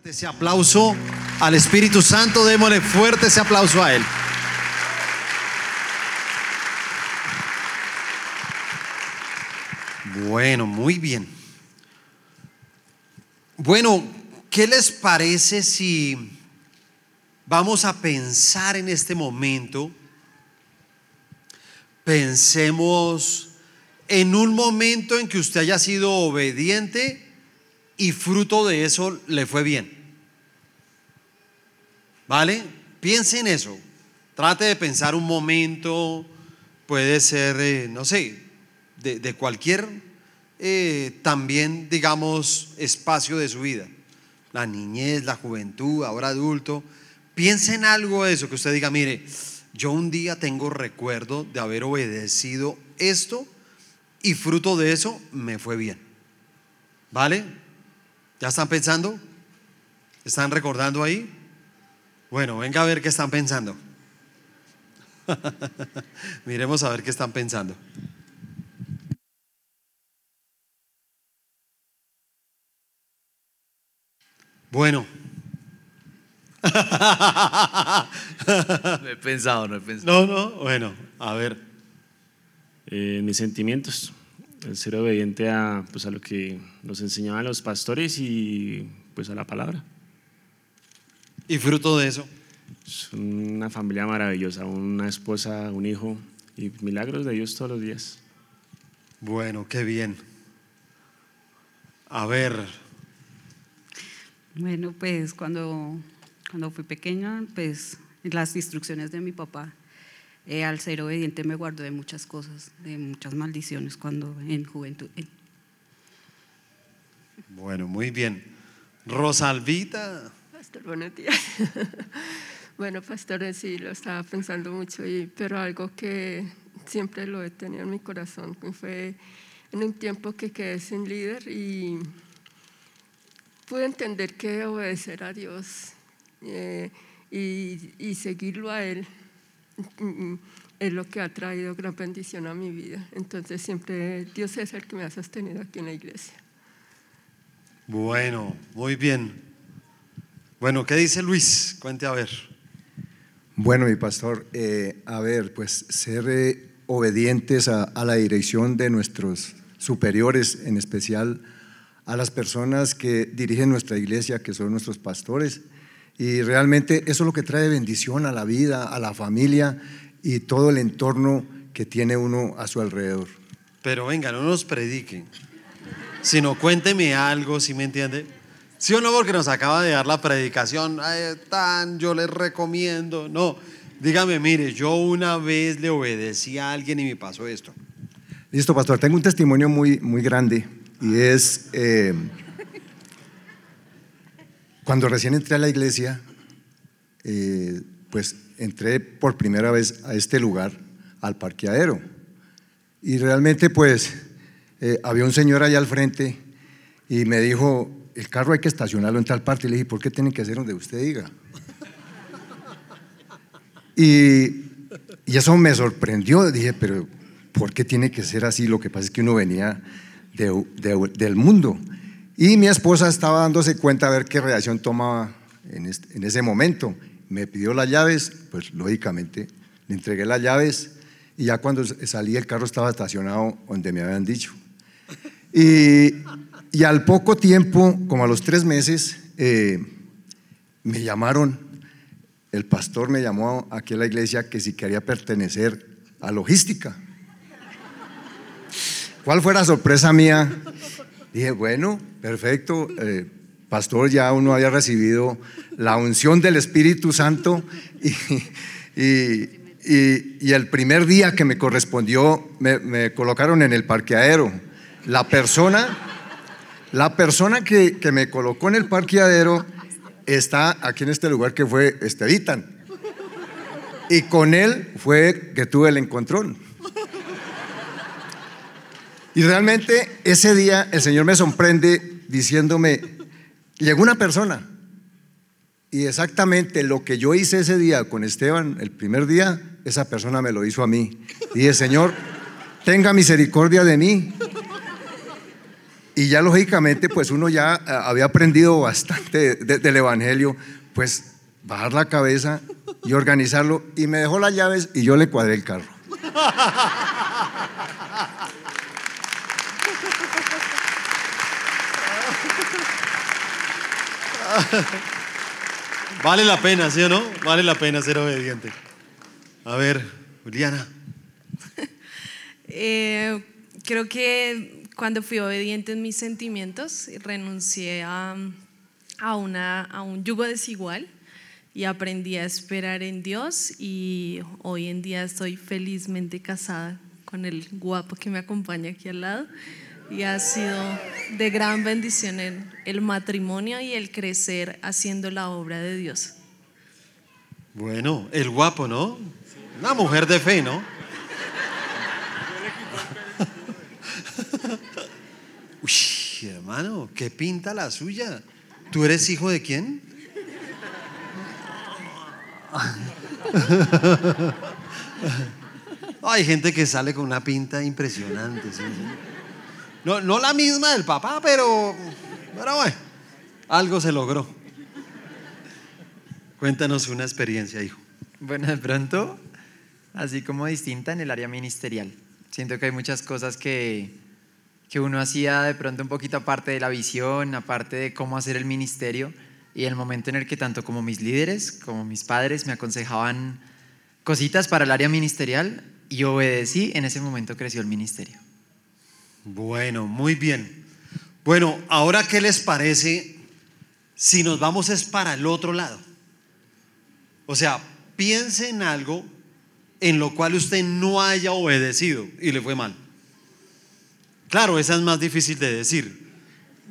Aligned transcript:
fuerte 0.00 0.16
ese 0.16 0.26
aplauso 0.26 0.96
al 1.40 1.54
Espíritu 1.54 2.00
Santo, 2.00 2.42
démosle 2.46 2.80
fuerte 2.80 3.26
ese 3.26 3.38
aplauso 3.38 3.84
a 3.84 3.94
Él. 3.94 4.02
Bueno, 10.26 10.66
muy 10.66 10.98
bien. 10.98 11.28
Bueno, 13.58 14.02
¿qué 14.48 14.66
les 14.66 14.90
parece 14.90 15.62
si 15.62 16.30
vamos 17.44 17.84
a 17.84 17.92
pensar 17.92 18.76
en 18.76 18.88
este 18.88 19.14
momento? 19.14 19.90
Pensemos 22.04 23.50
en 24.08 24.34
un 24.34 24.54
momento 24.54 25.18
en 25.18 25.28
que 25.28 25.38
usted 25.38 25.60
haya 25.60 25.78
sido 25.78 26.10
obediente 26.10 27.29
y 28.00 28.12
fruto 28.12 28.66
de 28.66 28.84
eso 28.84 29.20
le 29.26 29.44
fue 29.44 29.62
bien. 29.62 29.92
¿Vale? 32.26 32.62
Piense 32.98 33.40
en 33.40 33.46
eso. 33.46 33.78
Trate 34.34 34.64
de 34.64 34.74
pensar 34.74 35.14
un 35.14 35.24
momento, 35.24 36.24
puede 36.86 37.20
ser, 37.20 37.60
eh, 37.60 37.88
no 37.90 38.06
sé, 38.06 38.42
de, 39.02 39.34
cualquier 39.34 39.86
eh, 40.58 41.20
también, 41.22 41.90
digamos, 41.90 42.70
espacio 42.78 43.36
de 43.36 43.50
su 43.50 43.60
vida. 43.60 43.86
La 44.52 44.64
niñez, 44.64 45.24
la 45.24 45.36
juventud, 45.36 46.02
ahora 46.04 46.28
adulto. 46.28 46.82
Piense 47.34 47.74
en 47.74 47.84
algo 47.84 48.24
de 48.24 48.32
eso 48.32 48.48
que 48.48 48.54
usted 48.54 48.72
diga, 48.72 48.90
mire, 48.90 49.26
yo 49.74 49.92
un 49.92 50.10
día 50.10 50.36
tengo 50.36 50.70
recuerdo 50.70 51.44
de 51.44 51.60
haber 51.60 51.84
obedecido 51.84 52.78
esto 52.96 53.46
y 54.22 54.32
fruto 54.32 54.78
de 54.78 54.92
eso 54.92 55.20
me 55.32 55.58
fue 55.58 55.76
bien. 55.76 55.98
¿Vale? 57.10 57.59
¿Ya 58.40 58.48
están 58.48 58.68
pensando? 58.68 59.20
¿Están 60.24 60.50
recordando 60.50 61.02
ahí? 61.02 61.30
Bueno, 62.30 62.56
venga 62.56 62.80
a 62.80 62.86
ver 62.86 63.02
qué 63.02 63.10
están 63.10 63.30
pensando. 63.30 63.76
Miremos 66.46 66.82
a 66.82 66.88
ver 66.88 67.02
qué 67.02 67.10
están 67.10 67.32
pensando. 67.32 67.76
Bueno. 74.70 75.04
no 79.02 79.08
he 79.08 79.16
pensado, 79.16 79.68
no 79.68 79.76
he 79.76 79.80
pensado. 79.80 80.26
No, 80.26 80.32
no, 80.32 80.50
bueno, 80.62 80.94
a 81.18 81.34
ver. 81.34 81.58
Eh, 82.86 83.20
mis 83.22 83.36
sentimientos, 83.36 84.14
el 84.66 84.76
ser 84.76 84.96
obediente 84.96 85.48
a, 85.48 85.84
pues, 85.90 86.06
a 86.06 86.10
lo 86.10 86.20
que 86.20 86.60
nos 86.82 87.00
enseñaban 87.00 87.44
los 87.44 87.62
pastores 87.62 88.18
y 88.18 88.88
pues 89.14 89.30
a 89.30 89.34
la 89.34 89.46
palabra. 89.46 89.84
¿Y 91.48 91.58
fruto 91.58 91.98
de 91.98 92.08
eso? 92.08 92.26
Es 92.86 93.12
una 93.12 93.70
familia 93.70 94.06
maravillosa, 94.06 94.64
una 94.64 95.08
esposa, 95.08 95.70
un 95.72 95.86
hijo 95.86 96.16
y 96.56 96.70
milagros 96.80 97.26
de 97.26 97.32
Dios 97.32 97.54
todos 97.54 97.72
los 97.72 97.80
días. 97.80 98.18
Bueno, 99.20 99.66
qué 99.68 99.84
bien. 99.84 100.16
A 102.08 102.26
ver, 102.26 102.66
bueno, 104.54 104.92
pues 104.98 105.32
cuando, 105.32 105.96
cuando 106.50 106.70
fui 106.70 106.82
pequeña, 106.82 107.44
pues 107.54 107.98
las 108.24 108.56
instrucciones 108.56 109.12
de 109.12 109.20
mi 109.20 109.30
papá, 109.30 109.72
eh, 110.46 110.64
al 110.64 110.80
ser 110.80 111.02
obediente 111.02 111.44
me 111.44 111.54
guardó 111.54 111.82
de 111.82 111.90
muchas 111.90 112.26
cosas, 112.26 112.72
de 112.82 112.98
muchas 112.98 113.34
maldiciones 113.34 113.96
cuando 113.96 114.34
en 114.40 114.64
juventud. 114.64 115.08
Bueno, 117.48 117.88
muy 117.88 118.10
bien. 118.10 118.42
Rosalvita. 119.06 120.32
Pastor, 120.52 120.82
buenos 120.82 121.14
días. 121.14 121.38
bueno, 122.78 123.02
pastor, 123.02 123.52
sí, 123.54 123.78
lo 123.78 123.90
estaba 123.90 124.22
pensando 124.22 124.72
mucho, 124.72 125.06
y, 125.06 125.26
pero 125.26 125.58
algo 125.58 125.90
que 125.94 126.46
siempre 126.86 127.26
lo 127.26 127.42
he 127.42 127.50
tenido 127.50 127.82
en 127.84 127.90
mi 127.90 127.98
corazón 127.98 128.56
fue 128.72 129.14
en 129.72 129.82
un 129.82 129.92
tiempo 129.92 130.32
que 130.32 130.50
quedé 130.50 130.80
sin 130.80 131.08
líder 131.08 131.46
y 131.48 131.98
pude 133.66 133.84
entender 133.84 134.34
que 134.34 134.64
obedecer 134.64 135.22
a 135.22 135.32
Dios 135.32 135.92
eh, 136.42 136.90
y, 137.30 138.14
seguirlo 138.14 138.70
a 138.70 138.82
Él 138.82 139.06
es 140.78 140.92
lo 140.92 141.04
que 141.04 141.20
ha 141.20 141.32
traído 141.32 141.74
gran 141.74 141.94
bendición 141.94 142.46
a 142.46 142.54
mi 142.54 142.70
vida. 142.70 143.06
Entonces 143.12 143.60
siempre 143.62 144.24
Dios 144.24 144.56
es 144.56 144.72
el 144.74 144.86
que 144.86 144.96
me 144.96 145.04
ha 145.04 145.10
sostenido 145.10 145.60
aquí 145.60 145.78
en 145.78 145.86
la 145.86 145.92
iglesia. 145.92 146.34
Bueno, 147.86 148.56
muy 148.74 148.96
bien. 148.96 149.32
Bueno, 150.60 150.86
¿qué 150.86 150.94
dice 150.94 151.22
Luis? 151.22 151.76
Cuente 151.80 152.06
a 152.06 152.12
ver. 152.12 152.30
Bueno, 153.56 153.86
mi 153.86 153.96
pastor, 153.96 154.46
eh, 154.52 155.02
a 155.06 155.20
ver, 155.20 155.52
pues 155.52 155.86
ser 155.88 156.24
eh, 156.28 156.68
obedientes 156.86 157.68
a, 157.68 157.84
a 157.84 158.04
la 158.04 158.14
dirección 158.14 158.76
de 158.76 158.90
nuestros 158.90 159.54
superiores, 159.78 160.60
en 160.64 160.76
especial 160.76 161.42
a 162.06 162.16
las 162.16 162.30
personas 162.30 162.94
que 162.94 163.26
dirigen 163.26 163.70
nuestra 163.70 163.98
iglesia, 163.98 164.42
que 164.42 164.54
son 164.54 164.70
nuestros 164.70 164.98
pastores. 164.98 165.62
Y 166.20 166.42
realmente 166.42 167.04
eso 167.06 167.24
es 167.24 167.26
lo 167.26 167.32
que 167.32 167.42
trae 167.42 167.70
bendición 167.70 168.26
a 168.26 168.30
la 168.30 168.44
vida, 168.44 168.84
a 168.84 168.98
la 168.98 169.14
familia 169.14 169.78
y 170.22 170.40
todo 170.40 170.68
el 170.68 170.76
entorno 170.76 171.46
que 171.72 171.86
tiene 171.86 172.14
uno 172.18 172.56
a 172.58 172.66
su 172.66 172.82
alrededor. 172.82 173.26
Pero 173.80 174.04
venga, 174.04 174.30
no 174.30 174.42
nos 174.42 174.66
prediquen, 174.66 175.24
sino 176.20 176.58
cuénteme 176.58 177.14
algo, 177.14 177.58
si 177.58 177.72
me 177.72 177.84
entiende. 177.84 178.26
Sí 178.76 178.92
o 178.92 179.00
no, 179.00 179.10
porque 179.12 179.32
nos 179.32 179.48
acaba 179.48 179.82
de 179.82 179.92
dar 179.92 180.06
la 180.06 180.20
predicación, 180.20 181.00
tan, 181.48 181.98
yo 181.98 182.12
les 182.12 182.28
recomiendo. 182.28 183.30
No, 183.30 183.56
dígame, 183.98 184.38
mire, 184.38 184.74
yo 184.74 184.96
una 184.96 185.38
vez 185.38 185.80
le 185.80 185.88
obedecí 185.88 186.58
a 186.58 186.72
alguien 186.72 187.00
y 187.00 187.04
me 187.06 187.16
pasó 187.16 187.48
esto. 187.48 187.72
Listo, 188.50 188.74
pastor, 188.74 188.98
tengo 188.98 189.16
un 189.16 189.22
testimonio 189.22 189.70
muy, 189.70 189.98
muy 190.00 190.20
grande 190.20 190.68
y 191.00 191.18
es 191.18 191.70
eh, 191.72 192.12
cuando 194.90 195.08
recién 195.08 195.34
entré 195.34 195.54
a 195.54 195.58
la 195.58 195.68
iglesia, 195.68 196.20
eh, 197.22 197.80
pues 198.10 198.34
entré 198.58 198.98
por 198.98 199.36
primera 199.36 199.70
vez 199.70 200.02
a 200.04 200.14
este 200.14 200.40
lugar, 200.40 200.72
al 201.20 201.36
parqueadero. 201.36 202.00
Y 203.00 203.18
realmente 203.18 203.70
pues 203.70 204.12
eh, 204.80 204.98
había 205.04 205.24
un 205.24 205.32
señor 205.32 205.62
allá 205.62 205.78
al 205.78 205.86
frente 205.86 206.38
y 207.08 207.24
me 207.24 207.38
dijo, 207.38 207.88
el 208.16 208.28
carro 208.28 208.52
hay 208.52 208.58
que 208.58 208.66
estacionarlo 208.66 209.20
en 209.20 209.24
tal 209.24 209.44
parte. 209.44 209.68
Y 209.68 209.70
le 209.70 209.76
dije, 209.76 209.84
¿por 209.84 210.00
qué 210.00 210.10
tienen 210.10 210.32
que 210.32 210.42
hacer 210.42 210.56
donde 210.56 210.74
usted 210.74 211.00
diga? 211.00 211.30
Y, 213.94 214.64
y 215.24 215.36
eso 215.36 215.56
me 215.56 215.72
sorprendió. 215.72 216.50
Dije, 216.50 216.72
pero 216.72 217.06
¿por 217.52 217.72
qué 217.72 217.84
tiene 217.84 218.10
que 218.10 218.24
ser 218.24 218.44
así? 218.44 218.66
Lo 218.66 218.80
que 218.80 218.90
pasa 218.90 219.04
es 219.04 219.10
que 219.12 219.20
uno 219.20 219.36
venía 219.36 219.80
del 220.34 221.36
mundo. 221.36 221.78
Y 222.40 222.56
mi 222.56 222.68
esposa 222.68 223.06
estaba 223.06 223.40
dándose 223.42 223.76
cuenta 223.76 224.06
a 224.06 224.10
ver 224.10 224.24
qué 224.24 224.40
reacción 224.40 224.78
tomaba 224.78 225.30
en, 225.70 225.84
ese 226.24 226.40
momento. 226.40 226.94
Me 227.28 227.46
pidió 227.46 227.74
las 227.74 227.90
llaves, 227.90 228.32
pues 228.50 228.72
lógicamente 228.72 229.46
le 229.88 229.94
entregué 229.96 230.24
las 230.24 230.40
llaves 230.40 230.92
y 231.36 231.44
ya 231.44 231.58
cuando 231.58 231.84
salí 231.84 232.38
el 232.38 232.46
carro 232.46 232.64
estaba 232.64 232.88
estacionado 232.88 233.58
donde 233.68 233.92
me 233.92 234.00
habían 234.00 234.24
dicho. 234.24 234.54
Y, 235.52 236.14
y 236.72 236.84
al 236.84 237.04
poco 237.04 237.36
tiempo, 237.36 237.98
como 238.08 238.24
a 238.24 238.26
los 238.26 238.40
tres 238.40 238.64
meses, 238.64 239.18
eh, 239.36 239.78
me 240.82 241.02
llamaron, 241.02 241.58
el 242.52 242.64
pastor 242.64 243.10
me 243.10 243.20
llamó 243.20 243.68
aquí 243.70 243.92
a 243.92 243.98
la 243.98 244.06
iglesia 244.06 244.48
que 244.48 244.60
si 244.60 244.72
quería 244.72 245.02
pertenecer 245.02 245.86
a 246.22 246.32
logística. 246.32 246.96
¿Cuál 249.26 249.42
fue 249.42 249.52
la 249.52 249.66
sorpresa 249.66 250.10
mía? 250.14 250.50
Dije, 251.32 251.52
bueno, 251.52 252.00
perfecto, 252.20 252.88
eh, 252.98 253.24
pastor, 253.68 254.10
ya 254.10 254.32
uno 254.32 254.52
había 254.52 254.68
recibido 254.68 255.38
la 255.76 255.96
unción 255.96 256.40
del 256.40 256.56
Espíritu 256.56 257.12
Santo 257.12 257.62
y, 258.96 259.60
el 259.82 260.68
primer 260.68 261.06
día 261.06 261.34
que 261.34 261.44
me 261.44 261.56
correspondió 261.56 262.48
me, 262.58 263.14
colocaron 263.14 263.62
en 263.62 263.72
el 263.72 263.84
parqueadero. 263.84 264.52
La 265.06 265.28
persona, 265.28 265.96
la 266.92 267.16
persona 267.16 267.62
que, 267.62 267.98
que, 267.98 268.12
me 268.12 268.28
colocó 268.28 268.68
en 268.68 268.74
el 268.74 268.86
parqueadero 268.86 269.64
está 270.26 270.76
aquí 270.86 271.04
en 271.04 271.10
este 271.10 271.30
lugar 271.30 271.54
que 271.54 271.64
fue 271.64 271.96
Estevitan. 272.02 272.66
Y 274.10 274.22
con 274.22 274.52
él 274.54 274.90
fue 274.96 275.52
que 275.54 275.66
tuve 275.66 275.88
el 275.88 275.96
encontrón. 275.96 276.56
Y 279.34 279.42
realmente 279.42 280.08
ese 280.24 280.54
día 280.54 280.88
el 280.92 281.00
Señor 281.00 281.24
me 281.24 281.36
sorprende 281.36 282.22
diciéndome, 282.28 283.00
llegó 283.78 284.02
una 284.02 284.16
persona 284.16 284.66
y 285.90 286.06
exactamente 286.06 286.82
lo 286.82 287.04
que 287.04 287.18
yo 287.18 287.34
hice 287.34 287.60
ese 287.60 287.78
día 287.78 288.04
con 288.04 288.22
Esteban, 288.24 288.76
el 288.80 288.90
primer 288.90 289.26
día, 289.26 289.60
esa 289.84 290.08
persona 290.08 290.40
me 290.42 290.52
lo 290.52 290.64
hizo 290.64 290.82
a 290.82 290.86
mí. 290.86 291.18
Y 291.54 291.60
dije, 291.60 291.74
Señor, 291.74 292.12
tenga 292.84 293.12
misericordia 293.12 293.82
de 293.82 293.96
mí. 293.96 294.32
Y 296.14 296.28
ya 296.28 296.42
lógicamente, 296.42 297.08
pues 297.08 297.30
uno 297.30 297.48
ya 297.48 297.74
eh, 297.76 297.80
había 297.86 298.26
aprendido 298.26 298.80
bastante 298.80 299.54
de- 299.56 299.78
del 299.78 299.96
Evangelio, 299.96 300.56
pues 300.92 301.32
bajar 301.64 301.92
la 301.92 302.04
cabeza 302.06 302.60
y 303.04 303.12
organizarlo. 303.14 303.82
Y 303.96 304.06
me 304.06 304.18
dejó 304.18 304.38
las 304.38 304.54
llaves 304.54 304.90
y 304.94 305.02
yo 305.02 305.16
le 305.16 305.28
cuadré 305.28 305.54
el 305.54 305.64
carro. 305.64 305.86
Vale 316.22 316.44
la 316.44 316.60
pena, 316.60 316.90
¿sí 316.90 317.02
o 317.02 317.08
no? 317.08 317.22
Vale 317.44 317.62
la 317.62 317.74
pena 317.74 318.02
ser 318.02 318.18
obediente. 318.18 318.70
A 319.64 319.76
ver, 319.76 320.04
Juliana. 320.44 320.86
Eh, 322.72 323.42
creo 323.84 324.08
que 324.08 324.84
cuando 324.94 325.24
fui 325.24 325.40
obediente 325.40 325.90
en 325.90 326.02
mis 326.02 326.14
sentimientos, 326.14 327.10
renuncié 327.24 328.04
a, 328.04 328.36
a, 329.18 329.34
una, 329.34 329.82
a 329.86 330.02
un 330.02 330.22
yugo 330.22 330.44
desigual 330.44 331.08
y 331.74 331.82
aprendí 331.82 332.36
a 332.36 332.44
esperar 332.44 333.02
en 333.02 333.24
Dios 333.24 333.72
y 333.80 334.38
hoy 334.62 334.86
en 334.86 335.02
día 335.02 335.24
estoy 335.24 335.56
felizmente 335.56 336.40
casada 336.42 337.00
con 337.24 337.44
el 337.44 337.66
guapo 337.72 338.14
que 338.14 338.30
me 338.30 338.38
acompaña 338.38 338.90
aquí 338.90 339.08
al 339.08 339.20
lado 339.22 339.48
y 340.10 340.22
ha 340.24 340.38
sido 340.38 340.76
de 341.38 341.50
gran 341.50 341.84
bendición 341.84 342.40
el, 342.40 342.64
el 342.84 343.00
matrimonio 343.00 343.80
y 343.80 343.92
el 343.94 344.10
crecer 344.10 344.78
haciendo 344.82 345.30
la 345.30 345.48
obra 345.48 345.78
de 345.80 345.96
Dios. 345.96 346.34
Bueno, 347.74 348.28
el 348.32 348.50
guapo, 348.50 348.88
¿no? 348.88 349.16
Una 349.78 349.94
mujer 349.94 350.26
de 350.26 350.40
fe, 350.40 350.60
¿no? 350.60 350.82
Uy, 355.82 355.92
hermano, 356.42 357.08
¿qué 357.14 357.30
pinta 357.30 357.72
la 357.72 357.90
suya? 357.90 358.42
¿Tú 358.90 359.04
eres 359.04 359.30
hijo 359.30 359.48
de 359.48 359.62
quién? 359.62 360.02
Hay 366.22 366.44
gente 366.44 366.72
que 366.72 366.86
sale 366.86 367.14
con 367.14 367.24
una 367.24 367.42
pinta 367.42 367.82
impresionante. 367.82 368.72
¿sí? 368.72 368.82
No, 370.04 370.20
no 370.20 370.38
la 370.38 370.54
misma 370.54 370.92
del 370.92 371.04
papá, 371.04 371.40
pero, 371.42 371.94
pero 372.56 372.76
bueno, 372.76 372.94
algo 373.68 374.00
se 374.00 374.12
logró. 374.12 374.46
Cuéntanos 376.58 377.08
una 377.08 377.24
experiencia, 377.24 377.82
hijo. 377.82 377.98
Bueno, 378.38 378.66
de 378.66 378.76
pronto, 378.78 379.38
así 380.14 380.42
como 380.42 380.66
distinta 380.66 381.12
en 381.12 381.20
el 381.20 381.30
área 381.30 381.48
ministerial. 381.48 382.12
Siento 382.50 382.78
que 382.78 382.86
hay 382.86 382.92
muchas 382.92 383.22
cosas 383.22 383.56
que, 383.56 384.14
que 384.88 385.00
uno 385.00 385.20
hacía 385.20 385.62
de 385.62 385.74
pronto 385.74 386.02
un 386.02 386.08
poquito 386.08 386.38
aparte 386.38 386.70
de 386.70 386.80
la 386.80 386.88
visión, 386.88 387.54
aparte 387.54 387.96
de 387.96 388.14
cómo 388.14 388.36
hacer 388.36 388.56
el 388.56 388.64
ministerio, 388.64 389.32
y 389.74 389.84
el 389.84 389.94
momento 389.94 390.30
en 390.30 390.36
el 390.36 390.46
que 390.46 390.56
tanto 390.56 390.82
como 390.82 391.00
mis 391.00 391.20
líderes 391.20 391.70
como 391.70 392.04
mis 392.04 392.24
padres 392.24 392.66
me 392.66 392.72
aconsejaban 392.72 393.60
cositas 394.24 394.66
para 394.66 394.84
el 394.84 394.90
área 394.90 395.08
ministerial 395.08 395.84
y 396.08 396.24
obedecí, 396.24 396.90
en 396.94 397.04
ese 397.04 397.20
momento 397.20 397.56
creció 397.56 397.80
el 397.80 397.86
ministerio. 397.86 398.39
Bueno, 399.44 400.06
muy 400.06 400.34
bien. 400.34 400.84
Bueno, 401.44 401.78
ahora 401.88 402.26
qué 402.26 402.40
les 402.40 402.60
parece 402.60 403.36
si 404.14 404.42
nos 404.42 404.60
vamos 404.60 404.88
es 404.90 405.04
para 405.04 405.34
el 405.34 405.46
otro 405.46 405.72
lado. 405.72 405.98
O 407.46 407.56
sea, 407.56 407.80
piense 408.16 408.68
en 408.68 408.82
algo 408.82 409.24
en 410.00 410.18
lo 410.18 410.34
cual 410.34 410.54
usted 410.54 410.84
no 410.84 411.22
haya 411.22 411.52
obedecido 411.52 412.26
y 412.40 412.52
le 412.52 412.60
fue 412.60 412.74
mal. 412.74 412.94
Claro, 414.48 414.78
esa 414.78 414.94
es 414.94 415.00
más 415.00 415.20
difícil 415.20 415.58
de 415.58 415.72
decir. 415.72 416.30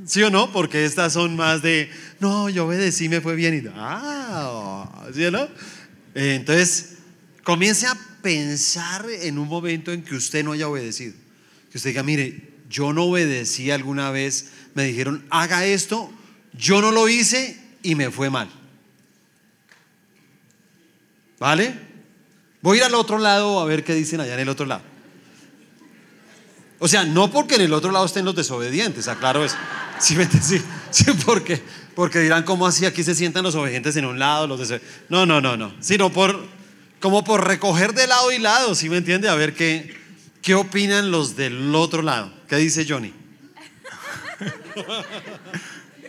¿Sí 0.06 0.24
o 0.24 0.30
no? 0.30 0.52
Porque 0.52 0.86
estas 0.86 1.14
son 1.14 1.36
más 1.36 1.62
de, 1.62 1.92
no, 2.20 2.50
yo 2.50 2.66
obedecí, 2.66 3.10
me 3.10 3.22
fue 3.22 3.36
bien. 3.36 3.64
Y, 3.64 3.70
ah, 3.76 5.08
¿sí 5.14 5.26
o 5.26 5.32
no? 5.32 5.48
Entonces, 6.16 6.96
comience 7.44 7.86
a 7.86 7.98
pensar 8.22 9.06
en 9.10 9.38
un 9.38 9.48
momento 9.48 9.92
en 9.92 10.04
que 10.04 10.16
usted 10.16 10.44
no 10.44 10.54
haya 10.54 10.68
obedecido. 10.68 11.14
Que 11.72 11.78
usted 11.78 11.92
diga, 11.92 12.04
mire, 12.04 12.50
yo 12.70 12.94
no 12.94 13.04
obedecí 13.06 13.72
alguna 13.72 14.12
vez, 14.12 14.52
me 14.74 14.84
dijeron, 14.84 15.26
haga 15.30 15.66
esto, 15.66 16.12
yo 16.54 16.82
no 16.82 16.92
lo 16.92 17.08
hice 17.10 17.60
y 17.84 17.96
me 17.96 18.12
fue 18.12 18.30
mal. 18.30 18.50
¿Vale? 21.40 21.74
Voy 22.62 22.78
a 22.78 22.82
ir 22.82 22.86
al 22.86 22.96
otro 22.96 23.18
lado 23.18 23.60
a 23.60 23.66
ver 23.66 23.84
qué 23.84 23.94
dicen 23.94 24.20
allá 24.20 24.34
en 24.34 24.42
el 24.42 24.50
otro 24.50 24.66
lado. 24.66 24.82
O 26.80 26.88
sea, 26.88 27.04
no 27.04 27.30
porque 27.32 27.56
en 27.56 27.62
el 27.62 27.74
otro 27.74 27.92
lado 27.92 28.06
estén 28.06 28.26
los 28.26 28.36
desobedientes, 28.36 29.08
aclaro 29.08 29.44
eso. 29.44 29.56
Sí, 30.00 30.16
sí, 30.42 30.62
sí, 30.92 31.06
porque, 31.26 31.62
porque 31.94 32.20
dirán, 32.20 32.44
¿cómo 32.44 32.66
así 32.66 32.86
aquí 32.86 33.04
se 33.04 33.14
sientan 33.14 33.44
los 33.44 33.54
obedientes 33.56 33.98
en 33.98 34.06
un 34.06 34.18
lado? 34.18 34.48
Los 34.48 34.62
deso- 34.62 34.80
no, 35.10 35.26
no, 35.26 35.42
no, 35.42 35.58
no. 35.58 35.74
Sino 35.82 36.10
por, 36.10 36.42
como 37.02 37.26
por 37.26 37.46
recoger 37.46 37.94
de 37.94 38.08
lado 38.08 38.32
y 38.32 38.40
lado, 38.40 38.76
¿sí 38.76 38.88
me 38.90 38.96
entiende? 38.96 39.28
A 39.28 39.36
ver 39.36 39.54
qué, 39.54 39.99
qué 40.42 40.56
opinan 40.56 41.12
los 41.12 41.36
del 41.36 41.74
otro 41.76 42.02
lado. 42.02 42.34
¿Qué 42.48 42.58
dice 42.58 42.86
Johnny? 42.88 43.14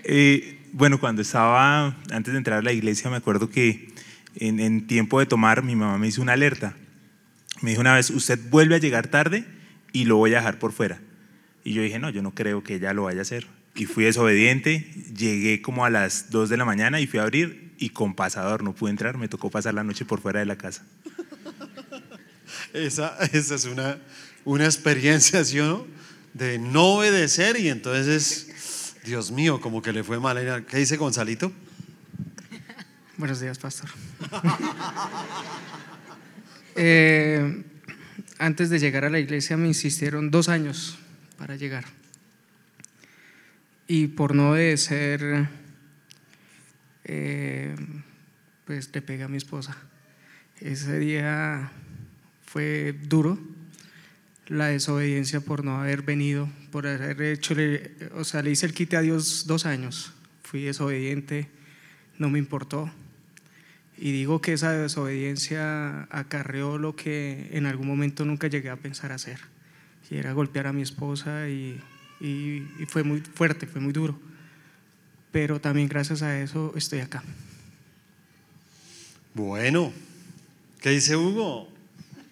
Eh, 0.02 0.58
bueno, 0.72 0.98
cuando 0.98 1.20
estaba, 1.22 1.94
antes 2.10 2.32
de 2.32 2.38
entrar 2.38 2.60
a 2.60 2.62
la 2.62 2.72
iglesia, 2.72 3.10
me 3.10 3.16
acuerdo 3.16 3.50
que 3.50 3.92
en, 4.34 4.58
en 4.58 4.86
tiempo 4.86 5.20
de 5.20 5.26
tomar, 5.26 5.62
mi 5.62 5.76
mamá 5.76 5.98
me 5.98 6.08
hizo 6.08 6.22
una 6.22 6.32
alerta. 6.32 6.74
Me 7.60 7.70
dijo 7.70 7.82
una 7.82 7.94
vez, 7.94 8.10
usted 8.10 8.38
vuelve 8.50 8.76
a 8.76 8.78
llegar 8.78 9.08
tarde 9.08 9.44
y 9.92 10.06
lo 10.06 10.16
voy 10.16 10.32
a 10.32 10.38
dejar 10.38 10.58
por 10.58 10.72
fuera. 10.72 11.00
Y 11.64 11.74
yo 11.74 11.82
dije, 11.82 11.98
no, 11.98 12.10
yo 12.10 12.22
no 12.22 12.34
creo 12.34 12.64
que 12.64 12.76
ella 12.76 12.94
lo 12.94 13.04
vaya 13.04 13.20
a 13.20 13.22
hacer. 13.22 13.46
Y 13.74 13.84
fui 13.84 14.04
desobediente, 14.04 14.90
llegué 15.16 15.62
como 15.62 15.84
a 15.84 15.90
las 15.90 16.30
2 16.30 16.48
de 16.48 16.56
la 16.56 16.64
mañana 16.64 17.00
y 17.00 17.06
fui 17.06 17.20
a 17.20 17.22
abrir 17.22 17.72
y 17.78 17.90
con 17.90 18.14
pasador 18.14 18.62
no 18.62 18.74
pude 18.74 18.90
entrar, 18.90 19.16
me 19.16 19.28
tocó 19.28 19.50
pasar 19.50 19.74
la 19.74 19.84
noche 19.84 20.04
por 20.04 20.20
fuera 20.20 20.40
de 20.40 20.46
la 20.46 20.56
casa. 20.56 20.84
Esa, 22.72 23.16
esa 23.32 23.54
es 23.54 23.64
una, 23.64 23.98
una 24.44 24.64
experiencia, 24.64 25.44
¿sí 25.44 25.60
o 25.60 25.66
no? 25.66 25.86
De 26.34 26.58
no 26.58 26.94
obedecer 26.96 27.58
y 27.58 27.68
entonces, 27.68 28.94
Dios 29.04 29.30
mío, 29.30 29.60
como 29.60 29.82
que 29.82 29.92
le 29.92 30.04
fue 30.04 30.20
mal. 30.20 30.64
¿Qué 30.66 30.78
dice 30.78 30.96
Gonzalito? 30.96 31.52
Buenos 33.16 33.40
días, 33.40 33.58
pastor. 33.58 33.90
Eh, 36.76 37.64
antes 38.38 38.70
de 38.70 38.78
llegar 38.78 39.04
a 39.04 39.10
la 39.10 39.18
iglesia 39.18 39.56
me 39.56 39.66
insistieron 39.66 40.30
dos 40.30 40.48
años 40.48 40.98
para 41.36 41.56
llegar. 41.56 41.84
Y 43.86 44.06
por 44.06 44.34
no 44.34 44.52
obedecer, 44.52 45.48
eh, 47.04 47.74
pues 48.64 48.88
le 48.94 49.02
pegué 49.02 49.24
a 49.24 49.28
mi 49.28 49.36
esposa. 49.36 49.76
Ese 50.60 50.98
día 50.98 51.70
fue 52.52 52.94
duro, 53.04 53.38
la 54.48 54.66
desobediencia 54.66 55.40
por 55.40 55.64
no 55.64 55.80
haber 55.80 56.02
venido, 56.02 56.48
por 56.72 56.88
haber 56.88 57.22
hecho, 57.22 57.54
o 58.16 58.24
sea, 58.24 58.42
le 58.42 58.50
hice 58.50 58.66
el 58.66 58.74
quite 58.74 58.96
a 58.96 59.02
Dios 59.02 59.46
dos 59.46 59.66
años. 59.66 60.12
Fui 60.42 60.62
desobediente, 60.62 61.46
no 62.18 62.28
me 62.28 62.40
importó. 62.40 62.90
Y 63.96 64.10
digo 64.10 64.40
que 64.40 64.54
esa 64.54 64.72
desobediencia 64.72 66.08
acarreó 66.10 66.76
lo 66.78 66.96
que 66.96 67.50
en 67.52 67.66
algún 67.66 67.86
momento 67.86 68.24
nunca 68.24 68.48
llegué 68.48 68.70
a 68.70 68.76
pensar 68.76 69.12
hacer, 69.12 69.38
y 70.10 70.16
era 70.16 70.32
golpear 70.32 70.66
a 70.66 70.72
mi 70.72 70.82
esposa 70.82 71.48
y, 71.48 71.80
y- 72.20 72.66
y 72.80 72.86
fue 72.88 73.04
muy 73.04 73.20
fuerte, 73.20 73.68
fue 73.68 73.80
muy 73.80 73.92
duro. 73.92 74.18
Pero 75.30 75.60
también 75.60 75.86
gracias 75.88 76.22
a 76.22 76.40
eso 76.40 76.72
estoy 76.74 76.98
acá. 76.98 77.22
Bueno, 79.34 79.92
¿qué 80.80 80.90
dice 80.90 81.14
Hugo? 81.14 81.69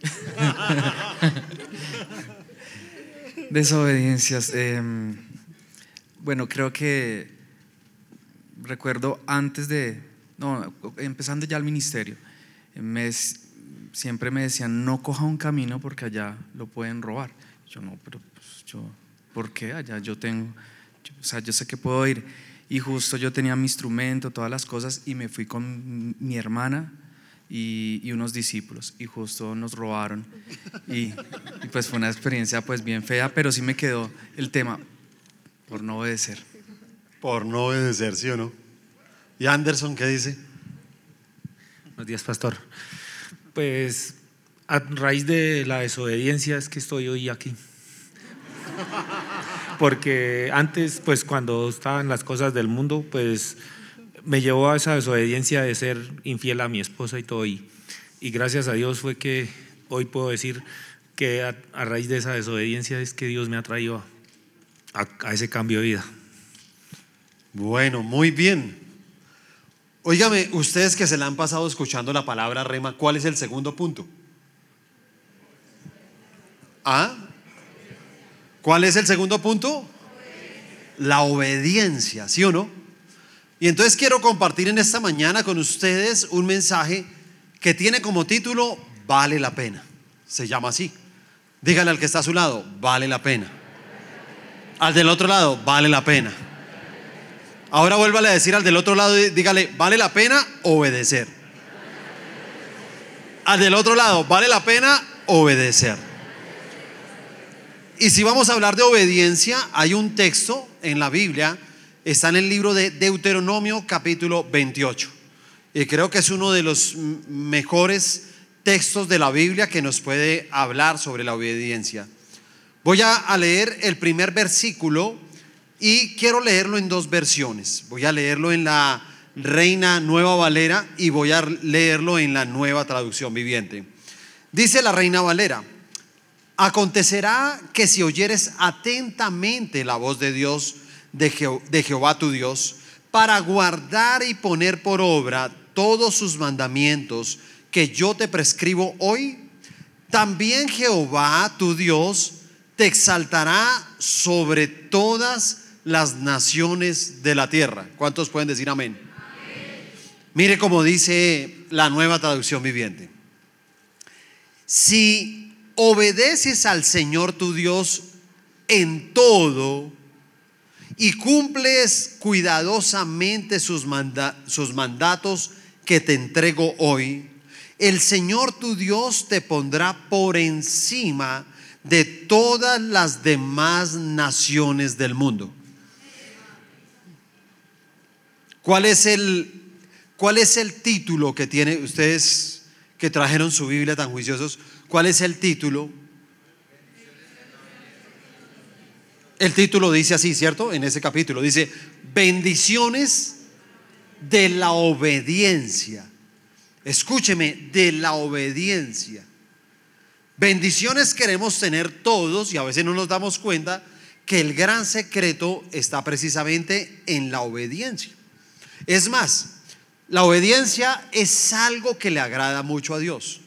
Desobediencias. 3.51 4.53
em, 4.55 5.17
bueno, 6.21 6.49
creo 6.49 6.73
que 6.73 7.31
recuerdo 8.63 9.21
antes 9.27 9.69
de, 9.69 10.01
no, 10.37 10.73
empezando 10.99 11.47
ya 11.47 11.57
el 11.57 11.65
ministerio, 11.65 12.17
me 12.75 13.11
siempre 13.93 14.31
me 14.31 14.43
decían, 14.43 14.85
no 14.85 15.03
coja 15.03 15.25
un 15.25 15.37
camino 15.37 15.81
porque 15.81 16.05
allá 16.05 16.37
lo 16.55 16.67
pueden 16.67 17.03
robar. 17.03 17.31
Yo 17.69 17.81
no, 17.81 17.99
pero 18.05 18.21
pues, 18.35 18.65
yo, 18.67 18.83
¿por 19.35 19.53
qué? 19.53 19.73
Allá 19.73 19.99
yo 19.99 20.17
tengo, 20.19 20.53
yo- 21.05 21.15
o 21.21 21.25
sea, 21.25 21.41
yo 21.41 21.53
sé 21.53 21.67
que 21.67 21.77
puedo 21.77 22.07
ir. 22.07 22.25
Y 22.69 22.79
justo 22.81 23.17
yo 23.17 23.33
tenía 23.33 23.57
mi 23.57 23.63
instrumento, 23.63 24.31
todas 24.31 24.51
las 24.51 24.67
cosas, 24.67 25.03
y 25.07 25.15
me 25.15 25.29
fui 25.29 25.47
con 25.47 26.15
mi 26.21 26.37
hermana 26.37 26.93
y, 27.51 28.01
y 28.03 28.13
unos 28.13 28.33
discípulos, 28.33 28.95
y 28.99 29.07
justo 29.07 29.55
nos 29.55 29.73
robaron. 29.73 30.27
Y, 30.87 31.13
y 31.63 31.69
pues 31.73 31.89
fue 31.89 31.99
una 31.99 32.09
experiencia 32.09 32.61
pues 32.61 32.85
bien 32.85 33.03
fea, 33.03 33.33
pero 33.35 33.53
sí 33.53 33.63
me 33.63 33.75
quedó 33.75 34.11
el 34.37 34.51
tema 34.51 34.79
por 35.69 35.83
no 35.83 35.99
obedecer. 35.99 36.43
Por 37.21 37.45
no 37.45 37.67
obedecer, 37.67 38.17
¿sí 38.17 38.29
o 38.31 38.37
no? 38.37 38.53
¿Y 39.39 39.47
Anderson 39.47 39.95
qué 39.95 40.07
dice? 40.07 40.39
Buenos 41.85 42.07
días, 42.07 42.23
pastor. 42.23 42.57
Pues 43.55 44.15
a 44.67 44.79
raíz 44.79 45.27
de 45.27 45.65
la 45.67 45.81
desobediencia 45.81 46.57
es 46.57 46.69
que 46.69 46.79
estoy 46.79 47.09
hoy 47.09 47.29
aquí. 47.29 47.55
porque 49.79 50.51
antes, 50.53 51.01
pues 51.05 51.25
cuando 51.25 51.69
estaban 51.69 52.09
las 52.09 52.25
cosas 52.25 52.55
del 52.55 52.69
mundo, 52.69 53.05
pues 53.11 53.57
me 54.29 54.43
llevó 54.43 54.69
a 54.69 54.77
esa 54.77 54.95
desobediencia 54.95 55.63
de 55.63 55.75
ser 55.75 55.97
infiel 56.23 56.61
a 56.61 56.69
mi 56.69 56.81
esposa 56.81 57.19
y 57.19 57.23
todo. 57.23 57.47
Y, 57.47 57.67
y 58.21 58.31
gracias 58.31 58.69
a 58.69 58.75
Dios 58.75 59.01
fue 59.01 59.17
que 59.17 59.49
hoy 59.89 60.05
puedo 60.05 60.29
decir 60.29 60.63
que 61.17 61.43
a, 61.43 61.85
raíz 61.87 62.09
de 62.09 62.19
esa 62.19 62.33
desobediencia 62.35 63.01
es 63.01 63.15
que 63.15 63.27
Dios 63.27 63.49
me 63.49 63.57
ha 63.57 63.63
traído 63.63 64.05
a, 64.93 65.09
a 65.27 65.33
ese 65.33 65.49
cambio 65.49 65.81
de 65.81 65.87
vida. 65.87 66.05
Bueno, 67.55 68.03
muy 68.03 68.31
bien. 68.31 68.79
Óigame, 70.03 70.51
ustedes 70.53 70.95
que 70.95 71.07
se 71.07 71.17
la 71.17 71.25
han 71.25 71.37
pasado 71.37 71.67
escuchando 71.67 72.13
la 72.13 72.27
palabra 72.27 72.65
rema, 72.65 72.99
¿cuál 72.99 73.17
es 73.17 73.25
el 73.25 73.37
segundo 73.37 73.77
punto? 73.77 74.07
¿Ah? 76.85 77.17
¿Cuál 78.61 78.85
es 78.85 78.97
el 78.97 79.07
segundo 79.07 79.41
punto? 79.41 79.89
La 80.99 81.23
obediencia, 81.23 82.29
¿sí 82.29 82.45
o 82.45 82.53
no? 82.53 82.78
Y 83.61 83.69
entonces 83.69 83.97
quiero 83.97 84.21
compartir 84.21 84.69
en 84.69 84.79
esta 84.79 85.01
mañana 85.01 85.43
con 85.43 85.59
ustedes 85.59 86.29
un 86.31 86.47
mensaje 86.47 87.05
que 87.61 87.75
tiene 87.75 88.01
como 88.01 88.27
título 88.27 88.79
Vale 89.07 89.41
la 89.41 89.55
pena. 89.55 89.83
Se 90.27 90.47
llama 90.47 90.69
así. 90.69 90.93
Dígale 91.63 91.91
al 91.91 91.99
que 91.99 92.05
está 92.05 92.19
a 92.19 92.23
su 92.23 92.35
lado, 92.35 92.65
vale 92.79 93.09
la 93.09 93.23
pena. 93.23 93.51
Al 94.79 94.93
del 94.95 95.09
otro 95.09 95.27
lado, 95.27 95.59
vale 95.65 95.89
la 95.89 96.05
pena. 96.05 96.31
Ahora 97.71 97.97
vuélvale 97.97 98.29
a 98.29 98.33
decir 98.33 98.55
al 98.55 98.63
del 98.63 98.77
otro 98.77 98.95
lado, 98.95 99.15
dígale, 99.15 99.71
¿vale 99.77 99.97
la 99.97 100.13
pena 100.13 100.47
obedecer? 100.63 101.27
Al 103.45 103.61
del 103.61 103.75
otro 103.75 103.95
lado, 103.95 104.25
¿vale 104.25 104.47
la 104.47 104.63
pena 104.63 105.03
obedecer? 105.27 105.97
Y 107.99 108.11
si 108.11 108.23
vamos 108.23 108.49
a 108.49 108.53
hablar 108.53 108.77
de 108.77 108.83
obediencia, 108.83 109.59
hay 109.73 109.95
un 109.95 110.15
texto 110.15 110.69
en 110.83 111.01
la 111.01 111.11
Biblia, 111.11 111.59
está 112.11 112.31
en 112.31 112.37
el 112.37 112.49
libro 112.49 112.73
de 112.73 112.91
Deuteronomio 112.91 113.85
capítulo 113.87 114.43
28. 114.51 115.11
Y 115.75 115.85
creo 115.85 116.09
que 116.09 116.19
es 116.19 116.31
uno 116.31 116.53
de 116.53 116.63
los 116.63 116.97
mejores 116.97 118.29
textos 118.63 119.09
de 119.09 119.19
la 119.19 119.31
Biblia 119.31 119.69
que 119.69 119.83
nos 119.83 120.01
puede 120.01 120.49
hablar 120.51 120.99
sobre 120.99 121.23
la 121.23 121.35
obediencia. 121.35 122.09
Voy 122.83 123.03
a 123.03 123.37
leer 123.37 123.81
el 123.83 123.99
primer 123.99 124.33
versículo 124.33 125.19
y 125.79 126.17
quiero 126.17 126.41
leerlo 126.41 126.79
en 126.79 126.89
dos 126.89 127.11
versiones. 127.11 127.85
Voy 127.91 128.07
a 128.07 128.13
leerlo 128.13 128.53
en 128.53 128.65
la 128.65 129.03
Reina 129.37 130.01
Nueva 130.01 130.35
Valera 130.35 130.89
y 130.97 131.11
voy 131.11 131.33
a 131.33 131.43
leerlo 131.43 132.19
en 132.19 132.33
la 132.33 132.47
Nueva 132.47 132.87
Traducción 132.87 133.35
Viviente. 133.35 133.85
Dice 134.51 134.81
la 134.81 134.93
Reina 134.93 135.21
Valera, 135.21 135.63
acontecerá 136.57 137.61
que 137.75 137.87
si 137.87 138.03
oyeres 138.03 138.53
atentamente 138.57 139.85
la 139.85 139.97
voz 139.97 140.19
de 140.19 140.33
Dios, 140.33 140.77
de, 141.19 141.61
de 141.71 141.83
Jehová 141.83 142.19
tu 142.19 142.31
Dios, 142.31 142.77
para 143.11 143.39
guardar 143.41 144.23
y 144.23 144.35
poner 144.35 144.83
por 144.83 145.01
obra 145.01 145.55
todos 145.75 146.15
sus 146.15 146.39
mandamientos 146.39 147.39
que 147.71 147.89
yo 147.89 148.15
te 148.15 148.29
prescribo 148.29 148.95
hoy, 148.99 149.39
también 150.11 150.69
Jehová 150.69 151.55
tu 151.59 151.75
Dios 151.75 152.33
te 152.77 152.87
exaltará 152.87 153.67
sobre 153.99 154.69
todas 154.69 155.65
las 155.85 156.17
naciones 156.17 157.23
de 157.23 157.35
la 157.35 157.51
tierra. 157.51 157.89
¿Cuántos 157.97 158.29
pueden 158.29 158.49
decir 158.49 158.69
amén? 158.69 158.99
Mire 160.35 160.59
como 160.59 160.83
dice 160.83 161.67
la 161.71 161.91
nueva 161.91 162.21
traducción 162.21 162.63
viviente. 162.63 163.11
Si 164.67 165.57
obedeces 165.75 166.67
al 166.67 166.85
Señor 166.85 167.33
tu 167.33 167.55
Dios 167.55 168.03
en 168.69 169.13
todo 169.15 169.93
y 170.97 171.13
cumples 171.13 172.17
cuidadosamente 172.19 173.61
sus, 173.61 173.87
mandatos 173.87 175.51
que 175.85 176.01
te 176.01 176.15
entrego 176.15 176.75
hoy, 176.79 177.29
el 177.79 178.01
Señor 178.01 178.53
tu 178.59 178.75
Dios 178.75 179.29
te 179.29 179.41
pondrá 179.41 180.09
por 180.09 180.37
encima 180.37 181.47
de 181.85 182.05
todas 182.05 182.81
las 182.81 183.23
demás 183.23 183.95
naciones 183.95 184.99
del 184.99 185.15
mundo. 185.15 185.53
¿Cuál 188.63 188.85
es 188.85 189.07
el, 189.07 189.63
cuál 190.17 190.39
es 190.39 190.57
el 190.57 190.75
título 190.75 191.35
que 191.35 191.47
tiene 191.47 191.77
ustedes 191.79 192.63
que 192.99 193.11
trajeron 193.11 193.51
su 193.51 193.69
Biblia 193.69 193.97
tan 193.97 194.11
juiciosos? 194.11 194.59
¿Cuál 194.89 195.07
es 195.07 195.21
el 195.21 195.39
título? 195.39 195.89
El 199.39 199.53
título 199.53 199.93
dice 199.93 200.15
así, 200.15 200.35
¿cierto? 200.35 200.73
En 200.73 200.83
ese 200.85 201.01
capítulo 201.01 201.41
dice, 201.41 201.71
bendiciones 202.13 203.37
de 204.21 204.49
la 204.49 204.73
obediencia. 204.73 206.05
Escúcheme, 206.85 207.69
de 207.73 207.93
la 207.93 208.15
obediencia. 208.15 209.25
Bendiciones 210.37 211.15
queremos 211.15 211.59
tener 211.59 211.91
todos 211.91 212.53
y 212.53 212.57
a 212.57 212.63
veces 212.63 212.85
no 212.85 212.95
nos 212.95 213.09
damos 213.09 213.39
cuenta 213.39 213.85
que 214.25 214.41
el 214.41 214.55
gran 214.55 214.87
secreto 214.87 215.65
está 215.73 216.05
precisamente 216.05 217.03
en 217.07 217.31
la 217.31 217.41
obediencia. 217.41 218.13
Es 218.87 219.09
más, 219.09 219.55
la 220.09 220.25
obediencia 220.25 221.03
es 221.13 221.53
algo 221.53 221.99
que 221.99 222.11
le 222.11 222.21
agrada 222.21 222.63
mucho 222.63 222.95
a 222.95 222.99
Dios. 222.99 223.41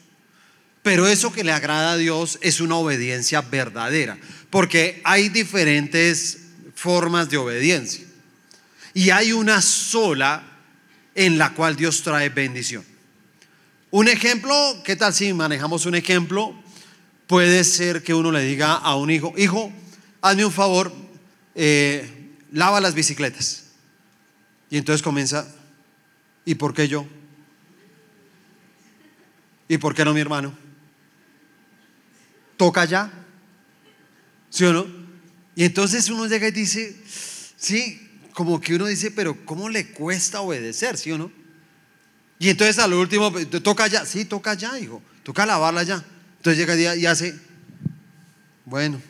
Pero 0.82 1.06
eso 1.06 1.32
que 1.32 1.44
le 1.44 1.52
agrada 1.52 1.92
a 1.92 1.96
Dios 1.96 2.38
es 2.42 2.60
una 2.60 2.76
obediencia 2.76 3.40
verdadera, 3.40 4.18
porque 4.52 5.00
hay 5.02 5.30
diferentes 5.30 6.40
formas 6.74 7.30
de 7.30 7.38
obediencia. 7.38 8.04
Y 8.92 9.08
hay 9.08 9.32
una 9.32 9.62
sola 9.62 10.42
en 11.14 11.38
la 11.38 11.54
cual 11.54 11.74
Dios 11.74 12.02
trae 12.02 12.28
bendición. 12.28 12.84
Un 13.90 14.08
ejemplo, 14.08 14.54
¿qué 14.84 14.94
tal 14.94 15.14
si 15.14 15.32
manejamos 15.32 15.86
un 15.86 15.94
ejemplo? 15.94 16.54
Puede 17.26 17.64
ser 17.64 18.02
que 18.02 18.12
uno 18.12 18.30
le 18.30 18.42
diga 18.42 18.74
a 18.74 18.94
un 18.96 19.10
hijo, 19.10 19.32
hijo, 19.38 19.72
hazme 20.20 20.44
un 20.44 20.52
favor, 20.52 20.92
eh, 21.54 22.36
lava 22.50 22.78
las 22.82 22.92
bicicletas. 22.92 23.68
Y 24.68 24.76
entonces 24.76 25.00
comienza, 25.00 25.48
¿y 26.44 26.56
por 26.56 26.74
qué 26.74 26.88
yo? 26.88 27.06
¿Y 29.66 29.78
por 29.78 29.94
qué 29.94 30.04
no 30.04 30.12
mi 30.12 30.20
hermano? 30.20 30.52
¿Toca 32.58 32.84
ya? 32.84 33.21
¿Sí 34.52 34.64
o 34.64 34.72
no? 34.72 34.86
Y 35.56 35.64
entonces 35.64 36.08
uno 36.10 36.26
llega 36.26 36.46
y 36.46 36.52
dice, 36.52 36.94
sí, 37.56 38.20
como 38.34 38.60
que 38.60 38.76
uno 38.76 38.86
dice, 38.86 39.10
pero 39.10 39.44
¿cómo 39.44 39.68
le 39.68 39.88
cuesta 39.88 40.42
obedecer? 40.42 40.96
¿Sí 40.98 41.10
o 41.10 41.18
no? 41.18 41.32
Y 42.38 42.50
entonces 42.50 42.78
al 42.78 42.92
último, 42.92 43.32
toca 43.62 43.86
ya, 43.86 44.04
sí, 44.04 44.26
toca 44.26 44.54
ya, 44.54 44.78
hijo, 44.78 45.02
toca 45.22 45.46
lavarla 45.46 45.82
ya. 45.82 46.04
Entonces 46.36 46.58
llega 46.58 46.74
el 46.74 46.78
día 46.78 46.96
y 46.96 47.06
hace, 47.06 47.34
bueno, 48.64 49.00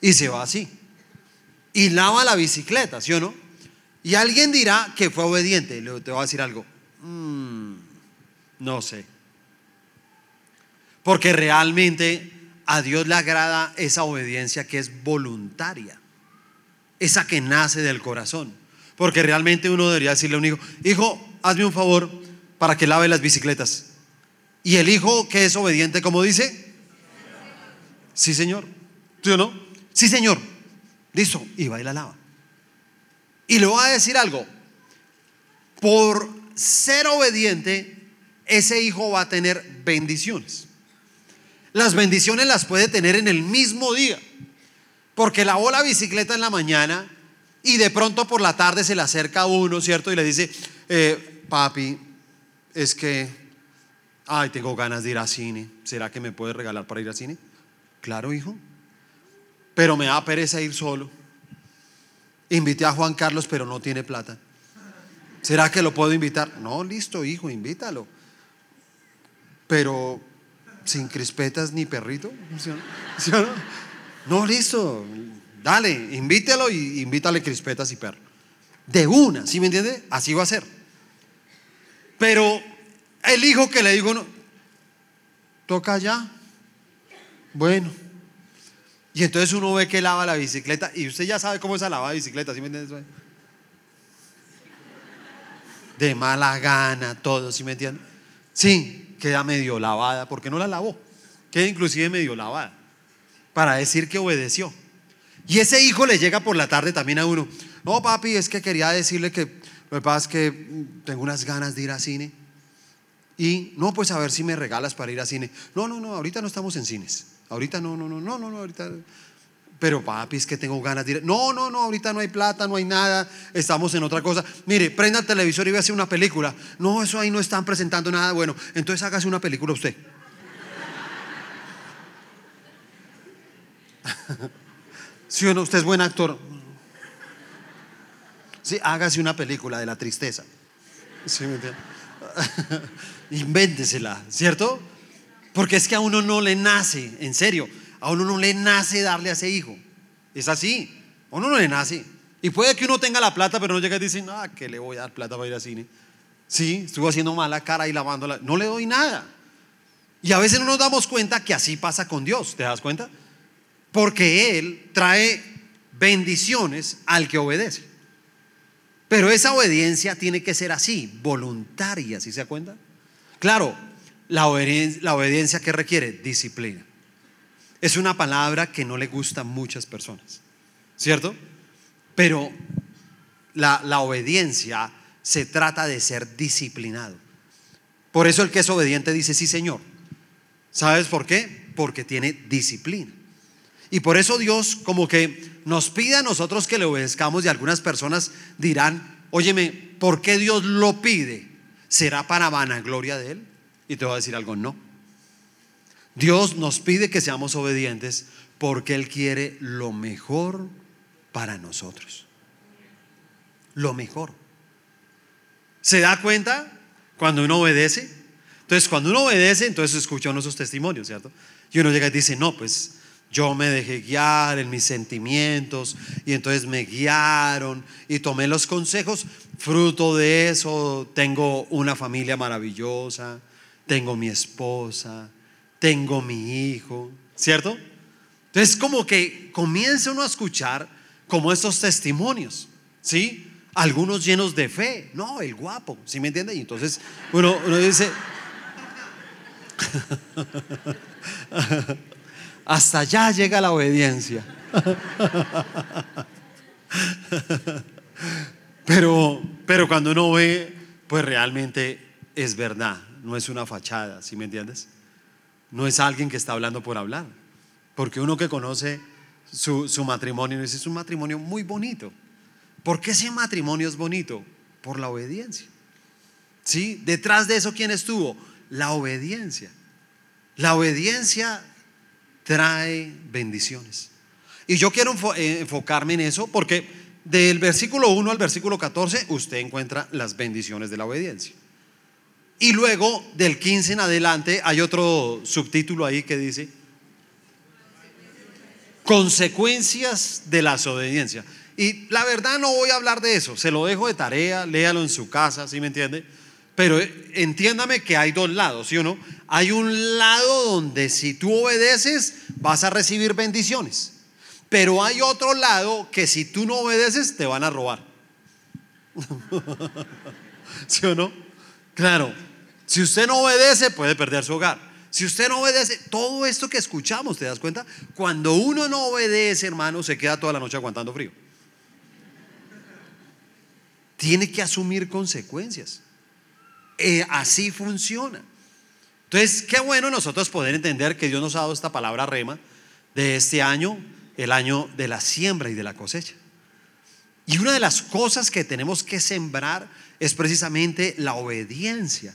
y 0.00 0.12
se 0.12 0.28
va 0.28 0.42
así 0.42 0.68
y 1.74 1.90
lava 1.90 2.24
la 2.24 2.36
bicicleta, 2.36 3.00
¿sí 3.00 3.12
o 3.12 3.20
no? 3.20 3.34
Y 4.04 4.14
alguien 4.14 4.52
dirá 4.52 4.94
que 4.96 5.10
fue 5.10 5.24
obediente. 5.24 5.80
Le 5.80 6.00
te 6.00 6.12
voy 6.12 6.20
a 6.20 6.22
decir 6.22 6.40
algo. 6.40 6.64
Mm, 7.02 7.74
no 8.60 8.80
sé. 8.80 9.04
Porque 11.04 11.32
realmente 11.32 12.32
a 12.66 12.82
Dios 12.82 13.06
le 13.06 13.14
agrada 13.14 13.72
esa 13.76 14.02
obediencia 14.02 14.66
que 14.66 14.78
es 14.78 15.04
voluntaria. 15.04 16.00
Esa 16.98 17.26
que 17.26 17.40
nace 17.40 17.82
del 17.82 18.00
corazón. 18.00 18.52
Porque 18.96 19.22
realmente 19.22 19.70
uno 19.70 19.88
debería 19.88 20.10
decirle 20.10 20.36
a 20.36 20.38
un 20.38 20.44
hijo, 20.46 20.58
hijo, 20.82 21.38
hazme 21.42 21.66
un 21.66 21.72
favor 21.72 22.10
para 22.58 22.76
que 22.76 22.86
lave 22.86 23.06
las 23.06 23.20
bicicletas. 23.20 23.90
Y 24.62 24.76
el 24.76 24.88
hijo 24.88 25.28
que 25.28 25.44
es 25.44 25.54
obediente, 25.56 26.00
como 26.00 26.22
dice, 26.22 26.72
sí 28.14 28.32
señor. 28.32 28.64
¿Sí 29.22 29.30
o 29.30 29.36
no? 29.36 29.52
Sí 29.92 30.08
señor. 30.08 30.38
Listo, 31.12 31.46
y 31.56 31.68
va 31.68 31.80
y 31.80 31.84
la 31.84 31.92
lava. 31.92 32.16
Y 33.46 33.58
le 33.58 33.66
voy 33.66 33.84
a 33.84 33.88
decir 33.88 34.16
algo. 34.16 34.46
Por 35.80 36.28
ser 36.54 37.06
obediente, 37.08 38.08
ese 38.46 38.82
hijo 38.82 39.10
va 39.10 39.22
a 39.22 39.28
tener 39.28 39.62
bendiciones. 39.84 40.63
Las 41.74 41.94
bendiciones 41.94 42.46
las 42.46 42.64
puede 42.64 42.88
tener 42.88 43.16
en 43.16 43.28
el 43.28 43.42
mismo 43.42 43.92
día. 43.92 44.18
Porque 45.14 45.44
lavó 45.44 45.70
la 45.70 45.82
bicicleta 45.82 46.34
en 46.34 46.40
la 46.40 46.48
mañana 46.48 47.06
y 47.62 47.76
de 47.76 47.90
pronto 47.90 48.26
por 48.26 48.40
la 48.40 48.56
tarde 48.56 48.82
se 48.82 48.94
le 48.94 49.02
acerca 49.02 49.44
uno, 49.44 49.82
¿cierto? 49.82 50.10
Y 50.10 50.16
le 50.16 50.24
dice, 50.24 50.50
eh, 50.88 51.44
papi, 51.50 51.98
es 52.72 52.94
que, 52.94 53.28
ay, 54.26 54.48
tengo 54.48 54.74
ganas 54.74 55.04
de 55.04 55.10
ir 55.10 55.18
al 55.18 55.28
cine. 55.28 55.68
¿Será 55.84 56.10
que 56.10 56.20
me 56.20 56.32
puede 56.32 56.54
regalar 56.54 56.86
para 56.86 57.02
ir 57.02 57.08
al 57.08 57.14
cine? 57.14 57.36
Claro, 58.00 58.32
hijo 58.32 58.56
pero 59.74 59.96
me 59.96 60.06
da 60.06 60.24
pereza 60.24 60.60
ir 60.60 60.72
solo. 60.72 61.10
Invité 62.48 62.84
a 62.84 62.92
Juan 62.92 63.14
Carlos, 63.14 63.46
pero 63.46 63.66
no 63.66 63.80
tiene 63.80 64.04
plata. 64.04 64.38
¿Será 65.42 65.70
que 65.70 65.82
lo 65.82 65.92
puedo 65.92 66.12
invitar? 66.12 66.58
No, 66.58 66.84
listo, 66.84 67.24
hijo, 67.24 67.50
invítalo. 67.50 68.06
Pero 69.66 70.20
sin 70.84 71.08
crispetas 71.08 71.72
ni 71.72 71.86
perrito. 71.86 72.32
¿Sí 72.58 72.70
o 72.70 72.74
no? 72.74 72.82
¿Sí 73.18 73.30
o 73.32 73.46
no? 74.26 74.46
Listo. 74.46 75.04
Dale, 75.62 75.90
invítelo 75.90 76.68
y 76.68 77.00
invítale 77.00 77.42
crispetas 77.42 77.90
y 77.90 77.96
perro. 77.96 78.18
De 78.86 79.06
una, 79.06 79.46
¿sí 79.46 79.60
me 79.60 79.66
entiende? 79.66 80.04
Así 80.10 80.34
va 80.34 80.42
a 80.42 80.46
ser. 80.46 80.62
Pero 82.18 82.62
el 83.24 83.44
hijo 83.44 83.70
que 83.70 83.82
le 83.82 83.92
digo, 83.92 84.12
no, 84.12 84.26
toca 85.66 85.98
ya. 85.98 86.30
Bueno. 87.54 87.90
Y 89.14 89.22
entonces 89.22 89.52
uno 89.52 89.72
ve 89.72 89.86
que 89.86 90.02
lava 90.02 90.26
la 90.26 90.34
bicicleta 90.34 90.90
y 90.94 91.06
usted 91.06 91.24
ya 91.24 91.38
sabe 91.38 91.60
cómo 91.60 91.76
es 91.76 91.82
la 91.82 91.88
lava 91.88 92.10
de 92.10 92.16
bicicleta, 92.16 92.52
¿sí 92.52 92.60
me 92.60 92.66
entiende? 92.66 93.04
De 95.98 96.14
mala 96.16 96.58
gana, 96.58 97.14
todo, 97.14 97.52
¿sí 97.52 97.62
me 97.62 97.72
entiende? 97.72 98.00
Sí, 98.52 99.03
queda 99.24 99.42
medio 99.42 99.80
lavada, 99.80 100.28
porque 100.28 100.50
no 100.50 100.58
la 100.58 100.66
lavó. 100.66 101.00
Queda 101.50 101.66
inclusive 101.66 102.10
medio 102.10 102.36
lavada, 102.36 102.76
para 103.54 103.76
decir 103.76 104.06
que 104.06 104.18
obedeció. 104.18 104.70
Y 105.48 105.60
ese 105.60 105.82
hijo 105.82 106.04
le 106.04 106.18
llega 106.18 106.40
por 106.40 106.56
la 106.56 106.68
tarde 106.68 106.92
también 106.92 107.18
a 107.18 107.24
uno. 107.24 107.48
No, 107.84 108.02
papi, 108.02 108.36
es 108.36 108.50
que 108.50 108.60
quería 108.60 108.90
decirle 108.90 109.32
que 109.32 109.46
lo 109.90 109.96
que 109.96 110.02
pasa 110.02 110.26
es 110.26 110.28
que 110.28 110.50
mm, 110.50 111.04
tengo 111.06 111.22
unas 111.22 111.46
ganas 111.46 111.74
de 111.74 111.82
ir 111.84 111.90
a 111.90 111.98
cine. 111.98 112.32
Y 113.38 113.72
no, 113.78 113.94
pues 113.94 114.10
a 114.10 114.18
ver 114.18 114.30
si 114.30 114.44
me 114.44 114.56
regalas 114.56 114.94
para 114.94 115.10
ir 115.10 115.20
a 115.20 115.24
cine. 115.24 115.50
No, 115.74 115.88
no, 115.88 116.00
no, 116.00 116.14
ahorita 116.14 116.42
no 116.42 116.46
estamos 116.46 116.76
en 116.76 116.84
cines. 116.84 117.28
Ahorita 117.48 117.80
no, 117.80 117.96
no, 117.96 118.06
no, 118.06 118.20
no, 118.20 118.38
no, 118.38 118.50
no, 118.50 118.58
ahorita. 118.58 118.90
Pero 119.78 120.02
papi, 120.04 120.36
es 120.36 120.46
que 120.46 120.56
tengo 120.56 120.80
ganas 120.80 121.04
de 121.04 121.12
ir. 121.12 121.24
No, 121.24 121.52
no, 121.52 121.70
no, 121.70 121.82
ahorita 121.82 122.12
no 122.12 122.20
hay 122.20 122.28
plata, 122.28 122.66
no 122.68 122.76
hay 122.76 122.84
nada. 122.84 123.28
Estamos 123.52 123.94
en 123.94 124.02
otra 124.02 124.22
cosa. 124.22 124.44
Mire, 124.66 124.90
prenda 124.90 125.18
el 125.18 125.26
televisor 125.26 125.68
y 125.68 125.72
ve 125.72 125.76
a 125.78 125.80
hacer 125.80 125.94
una 125.94 126.08
película. 126.08 126.54
No, 126.78 127.02
eso 127.02 127.18
ahí 127.18 127.30
no 127.30 127.40
están 127.40 127.64
presentando 127.64 128.10
nada. 128.10 128.32
Bueno, 128.32 128.54
entonces 128.74 129.02
hágase 129.02 129.26
una 129.28 129.40
película 129.40 129.72
usted. 129.72 129.94
¿Sí 135.28 135.46
o 135.46 135.54
no? 135.54 135.62
Usted 135.62 135.78
es 135.78 135.84
buen 135.84 136.00
actor. 136.00 136.38
Sí, 138.62 138.78
hágase 138.82 139.20
una 139.20 139.36
película 139.36 139.78
de 139.78 139.86
la 139.86 139.96
tristeza. 139.96 140.44
¿Sí 141.26 141.44
me 141.44 141.56
entiende? 141.56 141.78
Invéntesela, 143.30 144.22
¿cierto? 144.28 144.80
Porque 145.52 145.76
es 145.76 145.88
que 145.88 145.94
a 145.94 146.00
uno 146.00 146.22
no 146.22 146.40
le 146.40 146.56
nace, 146.56 147.16
en 147.20 147.34
serio, 147.34 147.68
a 148.04 148.10
uno 148.10 148.26
no 148.26 148.36
le 148.36 148.52
nace 148.52 149.00
darle 149.00 149.30
a 149.30 149.32
ese 149.32 149.48
hijo. 149.48 149.74
Es 150.34 150.48
así, 150.48 150.90
a 151.30 151.36
uno 151.36 151.48
no 151.48 151.58
le 151.58 151.68
nace. 151.68 152.04
Y 152.42 152.50
puede 152.50 152.76
que 152.76 152.84
uno 152.84 152.98
tenga 152.98 153.18
la 153.18 153.32
plata, 153.32 153.58
pero 153.58 153.72
no 153.72 153.80
llega 153.80 153.96
y 153.96 153.98
dice, 153.98 154.20
no, 154.20 154.34
que 154.54 154.68
le 154.68 154.78
voy 154.78 154.98
a 154.98 155.00
dar 155.00 155.14
plata 155.14 155.36
para 155.36 155.48
ir 155.48 155.54
al 155.54 155.60
cine. 155.62 155.86
Sí, 156.46 156.82
estuvo 156.84 157.08
haciendo 157.08 157.34
mala 157.34 157.62
cara 157.62 157.88
y 157.88 157.94
lavándola. 157.94 158.38
No 158.42 158.58
le 158.58 158.66
doy 158.66 158.84
nada. 158.84 159.26
Y 160.20 160.32
a 160.32 160.38
veces 160.38 160.60
no 160.60 160.66
nos 160.66 160.78
damos 160.78 161.06
cuenta 161.06 161.42
que 161.42 161.54
así 161.54 161.78
pasa 161.78 162.06
con 162.06 162.26
Dios, 162.26 162.56
¿te 162.56 162.64
das 162.64 162.82
cuenta? 162.82 163.08
Porque 163.90 164.58
Él 164.58 164.90
trae 164.92 165.42
bendiciones 165.92 166.98
al 167.06 167.26
que 167.26 167.38
obedece. 167.38 167.84
Pero 169.08 169.30
esa 169.30 169.54
obediencia 169.54 170.14
tiene 170.14 170.42
que 170.42 170.52
ser 170.52 170.72
así, 170.72 171.10
voluntaria, 171.22 172.20
¿sí 172.20 172.32
se 172.32 172.40
da 172.40 172.46
cuenta? 172.46 172.76
Claro, 173.38 173.74
la 174.28 174.46
obediencia 174.46 175.60
que 175.60 175.72
requiere 175.72 176.12
disciplina. 176.12 176.84
Es 177.84 177.98
una 177.98 178.16
palabra 178.16 178.72
que 178.72 178.82
no 178.82 178.96
le 178.96 179.08
gusta 179.08 179.42
a 179.42 179.44
muchas 179.44 179.84
personas, 179.84 180.40
¿cierto? 180.96 181.34
Pero 182.14 182.50
la, 183.52 183.82
la 183.84 184.00
obediencia 184.00 184.90
se 185.20 185.44
trata 185.44 185.86
de 185.86 186.00
ser 186.00 186.34
disciplinado. 186.34 187.14
Por 188.10 188.26
eso 188.26 188.42
el 188.42 188.50
que 188.50 188.60
es 188.60 188.70
obediente 188.70 189.12
dice, 189.12 189.34
sí, 189.34 189.46
Señor. 189.46 189.82
¿Sabes 190.70 191.08
por 191.08 191.26
qué? 191.26 191.72
Porque 191.76 192.04
tiene 192.04 192.32
disciplina. 192.32 193.12
Y 193.90 194.00
por 194.00 194.16
eso 194.16 194.38
Dios 194.38 194.76
como 194.76 195.06
que 195.06 195.60
nos 195.66 195.90
pide 195.90 196.16
a 196.16 196.22
nosotros 196.22 196.66
que 196.66 196.78
le 196.78 196.86
obedezcamos 196.86 197.44
y 197.44 197.48
algunas 197.48 197.82
personas 197.82 198.30
dirán, 198.56 199.26
óyeme, 199.30 199.72
¿por 199.98 200.22
qué 200.22 200.38
Dios 200.38 200.64
lo 200.64 201.02
pide? 201.02 201.50
¿Será 201.88 202.26
para 202.26 202.48
vanagloria 202.48 203.18
de 203.18 203.32
Él? 203.32 203.46
Y 203.88 203.96
te 203.96 204.06
voy 204.06 204.14
a 204.14 204.16
decir 204.16 204.34
algo, 204.34 204.56
no. 204.56 204.83
Dios 206.14 206.56
nos 206.56 206.80
pide 206.80 207.10
que 207.10 207.20
seamos 207.20 207.56
obedientes 207.56 208.26
porque 208.58 208.94
Él 208.94 209.08
quiere 209.08 209.56
lo 209.60 209.92
mejor 209.92 210.68
para 211.32 211.58
nosotros. 211.58 212.26
Lo 213.74 213.94
mejor. 213.94 214.32
¿Se 215.80 216.00
da 216.00 216.20
cuenta 216.22 216.72
cuando 217.16 217.44
uno 217.44 217.60
obedece? 217.60 218.08
Entonces, 218.62 218.88
cuando 218.88 219.10
uno 219.10 219.24
obedece, 219.24 219.66
entonces 219.66 219.98
escucha 219.98 220.32
nuestros 220.32 220.56
testimonios, 220.56 221.08
¿cierto? 221.08 221.30
Y 221.72 221.80
uno 221.80 221.90
llega 221.90 222.06
y 222.06 222.10
dice, 222.10 222.36
no, 222.36 222.56
pues 222.56 222.94
yo 223.30 223.54
me 223.54 223.66
dejé 223.66 224.00
guiar 224.00 224.60
en 224.60 224.70
mis 224.70 224.84
sentimientos 224.84 225.96
y 226.24 226.32
entonces 226.32 226.66
me 226.66 226.84
guiaron 226.84 227.84
y 228.08 228.20
tomé 228.20 228.46
los 228.46 228.66
consejos. 228.66 229.26
Fruto 229.58 230.16
de 230.16 230.48
eso 230.48 231.10
tengo 231.14 231.64
una 231.64 231.96
familia 231.96 232.36
maravillosa, 232.36 233.40
tengo 233.86 234.16
mi 234.16 234.28
esposa, 234.28 235.28
tengo 235.78 236.22
mi 236.22 236.70
hijo, 236.70 237.10
¿cierto? 237.34 237.76
Entonces 238.46 238.76
como 238.76 239.06
que 239.06 239.50
comienza 239.52 240.12
uno 240.12 240.22
a 240.22 240.26
escuchar 240.26 240.88
como 241.26 241.52
estos 241.52 241.80
testimonios, 241.80 242.68
¿sí? 243.00 243.50
Algunos 243.74 244.24
llenos 244.24 244.54
de 244.54 244.68
fe, 244.68 245.10
no, 245.14 245.40
el 245.40 245.54
guapo, 245.54 245.98
¿sí 246.04 246.20
me 246.20 246.28
entiende? 246.28 246.54
Y 246.54 246.60
entonces 246.60 247.00
uno, 247.32 247.58
uno 247.66 247.78
dice... 247.78 248.10
Hasta 252.64 253.00
allá 253.00 253.30
llega 253.30 253.60
la 253.60 253.72
obediencia. 253.72 254.42
Pero, 258.86 259.42
pero 259.66 259.88
cuando 259.88 260.10
uno 260.10 260.32
ve, 260.32 260.74
pues 261.06 261.24
realmente 261.24 261.98
es 262.34 262.54
verdad, 262.54 262.98
no 263.22 263.36
es 263.36 263.48
una 263.48 263.64
fachada, 263.64 264.20
¿sí 264.20 264.36
me 264.36 264.44
entiendes? 264.44 264.88
No 265.74 265.88
es 265.88 265.98
alguien 265.98 266.28
que 266.28 266.36
está 266.36 266.52
hablando 266.52 266.84
por 266.84 266.96
hablar. 266.96 267.26
Porque 267.96 268.20
uno 268.20 268.36
que 268.36 268.48
conoce 268.48 269.00
su, 269.52 269.88
su 269.88 270.04
matrimonio 270.04 270.62
es 270.62 270.86
un 270.86 270.94
matrimonio 270.94 271.36
muy 271.36 271.64
bonito. 271.64 272.12
¿Por 272.84 273.00
qué 273.00 273.10
ese 273.10 273.28
matrimonio 273.32 273.88
es 273.88 273.96
bonito? 273.96 274.44
Por 274.82 275.00
la 275.00 275.08
obediencia. 275.08 275.66
¿Sí? 276.62 277.02
Detrás 277.04 277.48
de 277.48 277.56
eso, 277.56 277.74
¿quién 277.74 277.90
estuvo? 277.90 278.36
La 278.70 278.92
obediencia. 278.92 279.68
La 280.54 280.76
obediencia 280.76 281.60
trae 282.44 283.12
bendiciones. 283.32 284.10
Y 284.68 284.76
yo 284.76 284.92
quiero 284.92 285.12
eh, 285.34 285.58
enfocarme 285.62 286.14
en 286.14 286.20
eso 286.20 286.46
porque 286.46 286.88
del 287.24 287.58
versículo 287.58 288.10
1 288.10 288.30
al 288.30 288.38
versículo 288.38 288.78
14 288.78 289.26
usted 289.28 289.56
encuentra 289.56 290.06
las 290.12 290.36
bendiciones 290.36 290.90
de 290.90 290.98
la 290.98 291.04
obediencia. 291.04 291.52
Y 292.58 292.72
luego 292.72 293.24
del 293.34 293.58
15 293.58 293.94
en 293.94 294.00
adelante 294.00 294.60
hay 294.64 294.80
otro 294.80 295.40
subtítulo 295.44 296.04
ahí 296.04 296.22
que 296.22 296.36
dice 296.36 296.68
consecuencias 299.04 300.44
de 300.46 300.62
la 300.62 300.72
desobediencia. 300.72 301.44
Y 301.76 302.08
la 302.08 302.24
verdad 302.24 302.58
no 302.58 302.72
voy 302.72 302.90
a 302.90 302.96
hablar 302.96 303.20
de 303.20 303.36
eso, 303.36 303.56
se 303.56 303.70
lo 303.70 303.86
dejo 303.86 304.08
de 304.08 304.14
tarea, 304.14 304.66
léalo 304.66 305.02
en 305.02 305.08
su 305.08 305.28
casa, 305.28 305.68
¿sí 305.68 305.80
me 305.80 305.88
entiende? 305.88 306.24
Pero 306.74 306.98
entiéndame 307.34 308.02
que 308.02 308.16
hay 308.16 308.32
dos 308.32 308.50
lados, 308.50 308.88
¿sí 308.88 308.96
o 308.96 309.02
no? 309.02 309.16
Hay 309.46 309.70
un 309.70 310.18
lado 310.18 310.64
donde 310.72 311.08
si 311.08 311.34
tú 311.34 311.52
obedeces 311.52 312.34
vas 312.56 312.82
a 312.82 312.90
recibir 312.90 313.34
bendiciones. 313.34 314.12
Pero 314.68 315.04
hay 315.04 315.20
otro 315.20 315.54
lado 315.54 316.08
que 316.10 316.26
si 316.26 316.44
tú 316.44 316.66
no 316.66 316.78
obedeces 316.78 317.36
te 317.36 317.46
van 317.46 317.62
a 317.62 317.70
robar. 317.70 318.04
¿Sí 320.88 321.06
o 321.06 321.14
no? 321.14 321.30
Claro. 321.94 322.34
Si 322.86 323.02
usted 323.02 323.26
no 323.26 323.38
obedece 323.38 323.90
puede 323.90 324.14
perder 324.14 324.44
su 324.44 324.54
hogar. 324.54 324.78
Si 325.10 325.24
usted 325.24 325.48
no 325.48 325.60
obedece, 325.60 325.96
todo 326.10 326.44
esto 326.44 326.68
que 326.68 326.76
escuchamos, 326.76 327.38
¿te 327.38 327.44
das 327.44 327.60
cuenta? 327.60 327.86
Cuando 328.16 328.54
uno 328.54 328.88
no 328.88 329.06
obedece, 329.06 329.66
hermano, 329.66 330.02
se 330.02 330.18
queda 330.18 330.40
toda 330.40 330.52
la 330.52 330.58
noche 330.58 330.76
aguantando 330.76 331.14
frío. 331.14 331.30
Tiene 334.16 334.50
que 334.50 334.60
asumir 334.60 335.08
consecuencias. 335.08 336.00
Eh, 336.98 337.24
así 337.30 337.70
funciona. 337.70 338.42
Entonces, 339.24 339.62
qué 339.62 339.78
bueno 339.78 340.10
nosotros 340.10 340.50
poder 340.50 340.74
entender 340.74 341.16
que 341.16 341.28
Dios 341.28 341.40
nos 341.40 341.54
ha 341.54 341.60
dado 341.60 341.72
esta 341.72 341.92
palabra 341.92 342.26
rema 342.26 342.58
de 343.14 343.36
este 343.36 343.62
año, 343.62 343.96
el 344.36 344.50
año 344.50 344.90
de 344.96 345.06
la 345.06 345.20
siembra 345.20 345.70
y 345.70 345.74
de 345.74 345.84
la 345.84 345.94
cosecha. 345.94 346.34
Y 347.46 347.58
una 347.58 347.72
de 347.72 347.80
las 347.80 348.02
cosas 348.02 348.50
que 348.50 348.64
tenemos 348.64 349.02
que 349.04 349.20
sembrar 349.20 349.88
es 350.20 350.34
precisamente 350.34 351.14
la 351.18 351.34
obediencia. 351.34 352.34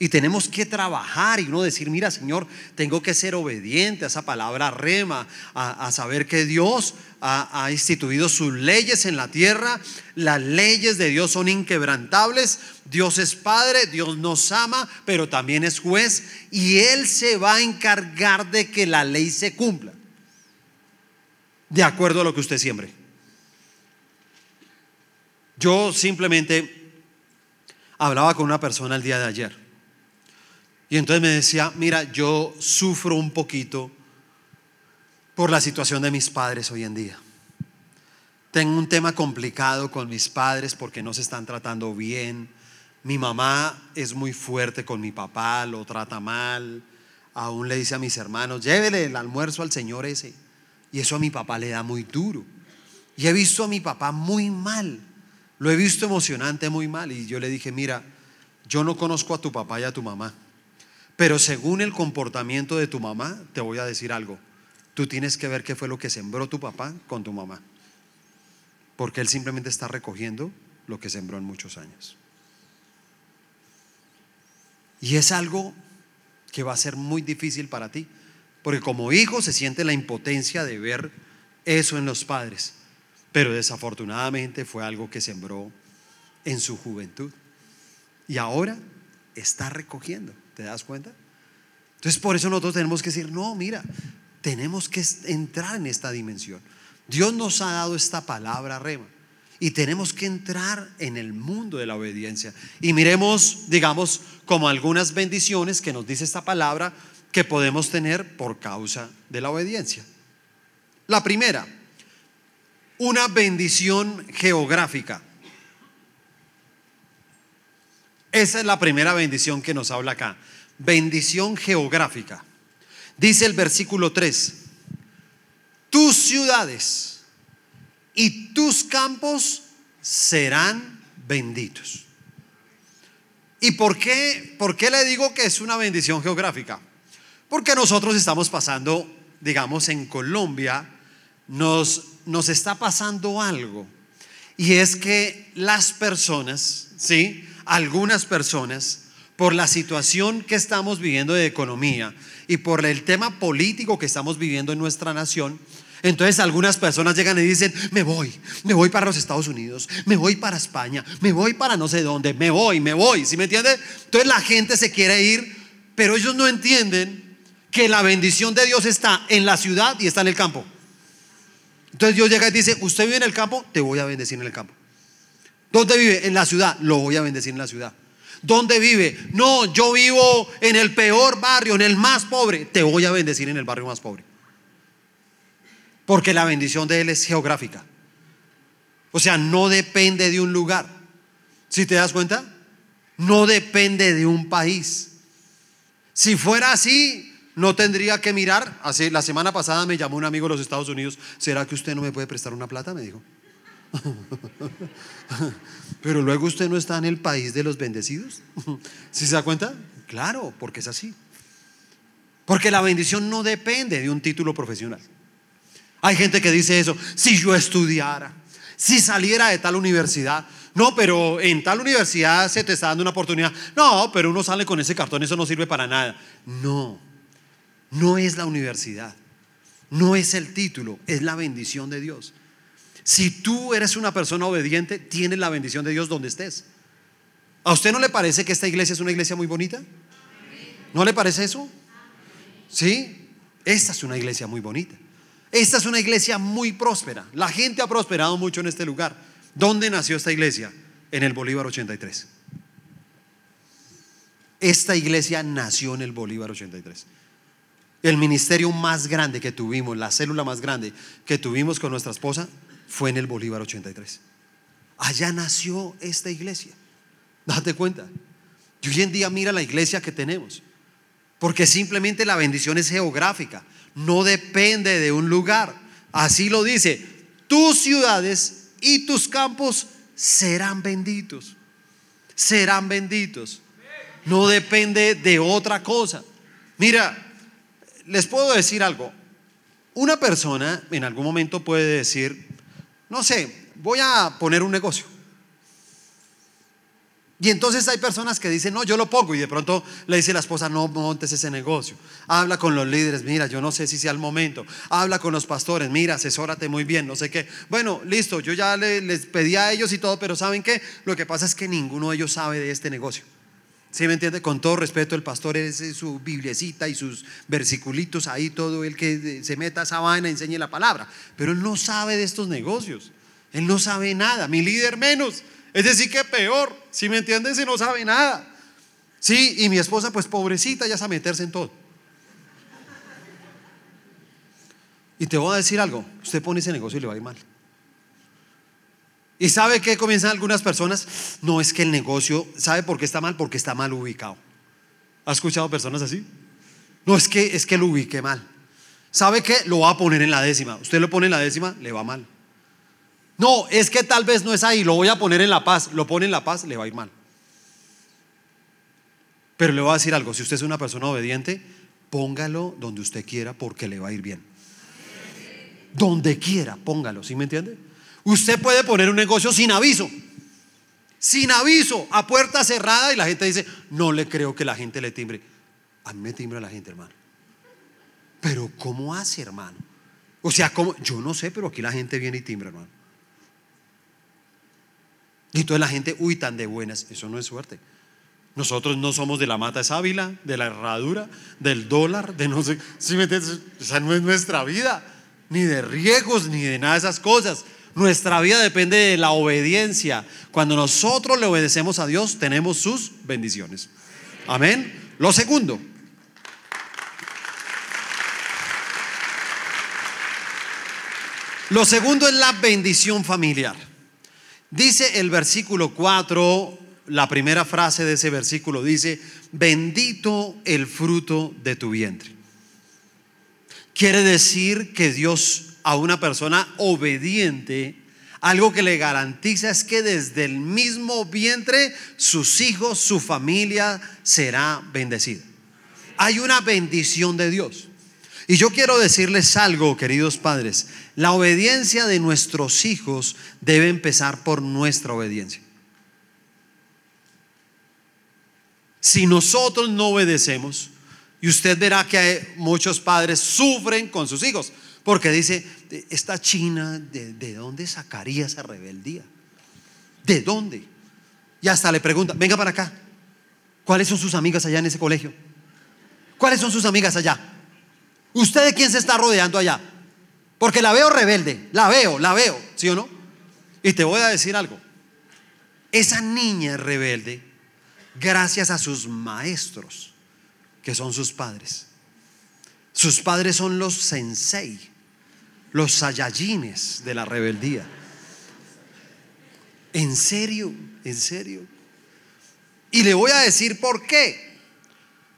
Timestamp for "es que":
144.74-145.50, 311.46-311.68, 341.60-341.82, 347.16-347.54, 347.54-347.78, 353.68-354.02, 429.70-430.02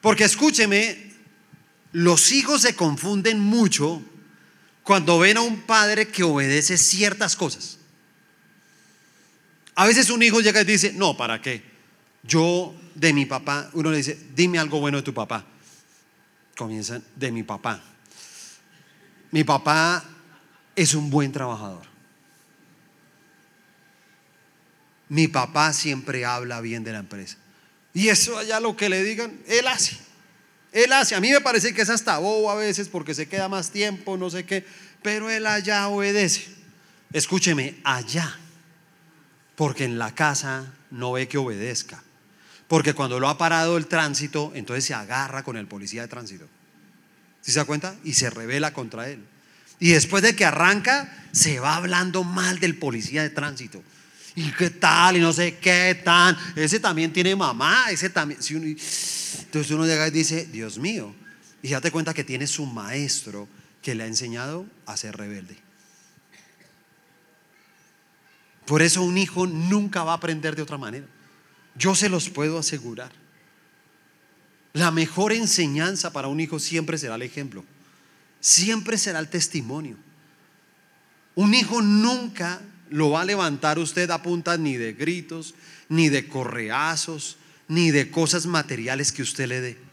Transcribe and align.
Porque 0.01 0.25
escúcheme, 0.25 1.13
los 1.93 2.33
hijos 2.33 2.63
se 2.63 2.75
confunden 2.75 3.41
mucho 3.41 4.03
cuando 4.83 5.19
ven 5.19 5.37
a 5.37 5.43
un 5.43 5.63
padre 5.63 6.09
que 6.09 6.23
obedece 6.23 6.79
ciertas 6.79 7.37
cosas. 7.37 7.79
A 9.75 9.87
veces 9.87 10.11
un 10.11 10.23
hijo 10.23 10.41
llega 10.41 10.63
y 10.63 10.65
dice, 10.65 10.93
no, 10.93 11.17
¿para 11.17 11.41
qué? 11.41 11.63
Yo 12.23 12.75
de 12.95 13.13
mi 13.13 13.27
papá, 13.27 13.71
uno 13.73 13.91
le 13.91 13.99
dice, 13.99 14.19
dime 14.35 14.59
algo 14.59 14.81
bueno 14.81 14.99
de 14.99 15.03
tu 15.03 15.15
papá. 15.15 15.45
Comienzan 16.57 17.03
de 17.17 17.33
mi 17.33 17.43
papá. 17.43 17.83
Mi 19.31 19.45
papá 19.45 20.05
es 20.83 20.95
un 20.95 21.11
buen 21.11 21.31
trabajador. 21.31 21.83
Mi 25.11 25.29
papá 25.29 25.75
siempre 25.75 26.25
habla 26.25 26.63
bien 26.63 26.85
de 26.85 26.93
la 26.93 27.01
empresa. 27.01 27.37
Y 27.93 28.09
eso 28.09 28.39
allá 28.39 28.61
lo 28.61 28.77
que 28.77 28.89
le 28.89 29.03
digan, 29.03 29.39
él 29.47 29.67
hace. 29.67 29.99
Él 30.73 30.91
hace, 30.95 31.15
a 31.15 31.21
mí 31.21 31.31
me 31.31 31.43
parece 31.43 31.75
que 31.75 31.83
es 31.83 31.91
hasta 31.91 32.17
bobo 32.19 32.51
a 32.51 32.55
veces 32.55 32.89
porque 32.89 33.13
se 33.13 33.29
queda 33.29 33.49
más 33.49 33.73
tiempo, 33.73 34.17
no 34.17 34.31
sé 34.31 34.47
qué, 34.47 34.65
pero 35.03 35.29
él 35.29 35.47
allá 35.47 35.89
obedece. 35.89 36.47
Escúcheme, 37.13 37.77
allá, 37.85 38.39
porque 39.57 39.85
en 39.85 39.99
la 39.99 40.15
casa 40.15 40.73
no 40.91 41.13
ve 41.13 41.29
que 41.29 41.37
obedezca. 41.37 42.03
Porque 42.69 42.95
cuando 42.95 43.21
lo 43.21 43.29
ha 43.29 43.37
parado 43.37 43.77
el 43.77 43.87
tránsito, 43.87 44.53
entonces 44.55 44.85
se 44.85 44.95
agarra 44.95 45.43
con 45.43 45.59
el 45.59 45.67
policía 45.67 46.03
de 46.03 46.09
tránsito. 46.09 46.47
¿Sí 47.43 47.53
se 47.53 47.59
da 47.59 47.65
cuenta? 47.67 47.97
Y 48.05 48.15
se 48.15 48.31
revela 48.31 48.73
contra 48.73 49.11
él. 49.11 49.23
Y 49.81 49.91
después 49.91 50.23
de 50.23 50.37
que 50.37 50.45
arranca, 50.45 51.11
se 51.33 51.59
va 51.59 51.77
hablando 51.77 52.23
mal 52.23 52.61
del 52.61 52.77
policía 52.77 53.23
de 53.23 53.31
tránsito. 53.31 53.83
¿Y 54.37 54.53
qué 54.53 54.71
tal? 54.71 55.17
Y 55.17 55.21
no 55.21 55.33
sé 55.33 55.59
qué 55.59 56.01
tal. 56.05 56.37
Ese 56.55 56.79
también 56.79 57.13
tiene 57.13 57.35
mamá, 57.35 57.87
ese 57.91 58.11
también. 58.11 58.39
Entonces 58.41 59.71
uno 59.71 59.87
llega 59.87 60.07
y 60.07 60.11
dice, 60.11 60.47
Dios 60.47 60.79
mío, 60.79 61.15
y 61.63 61.69
ya 61.69 61.81
te 61.81 61.91
cuenta 61.91 62.15
que 62.15 62.25
tiene 62.25 62.47
su 62.47 62.67
maestro 62.67 63.49
que 63.83 63.95
le 63.95 64.05
ha 64.05 64.07
enseñado 64.07 64.67
a 64.87 64.97
ser 64.97 65.17
rebelde. 65.17 65.57
Por 68.67 68.83
eso 68.83 69.03
un 69.03 69.19
hijo 69.19 69.47
nunca 69.47 70.05
va 70.05 70.13
a 70.13 70.17
aprender 70.17 70.55
de 70.55 70.63
otra 70.63 70.79
manera. 70.79 71.07
Yo 71.75 71.95
se 71.95 72.09
los 72.09 72.29
puedo 72.29 72.59
asegurar. 72.59 73.11
La 74.73 74.91
mejor 74.91 75.33
enseñanza 75.33 76.13
para 76.13 76.29
un 76.29 76.39
hijo 76.39 76.59
siempre 76.59 76.99
será 76.99 77.17
el 77.17 77.23
ejemplo. 77.23 77.65
Siempre 78.41 78.99
será 78.99 79.19
el 79.19 79.29
testimonio. 79.29 79.97
Un 81.35 81.55
hijo 81.55 81.83
nunca 81.83 82.61
lo 82.89 83.11
va 83.11 83.23
a 83.23 83.25
levantar 83.25 83.79
usted 83.79 84.11
a 84.11 84.23
punta 84.23 84.57
ni 84.57 84.77
de 84.77 84.95
gritos, 84.95 85.55
ni 85.89 86.09
de 86.09 86.27
correazos, 86.27 87.37
ni 87.69 87.91
de 87.91 88.11
cosas 88.11 88.47
materiales 88.47 89.13
que 89.13 89.23
usted 89.23 89.47
le 89.47 89.61
dé. 89.61 89.91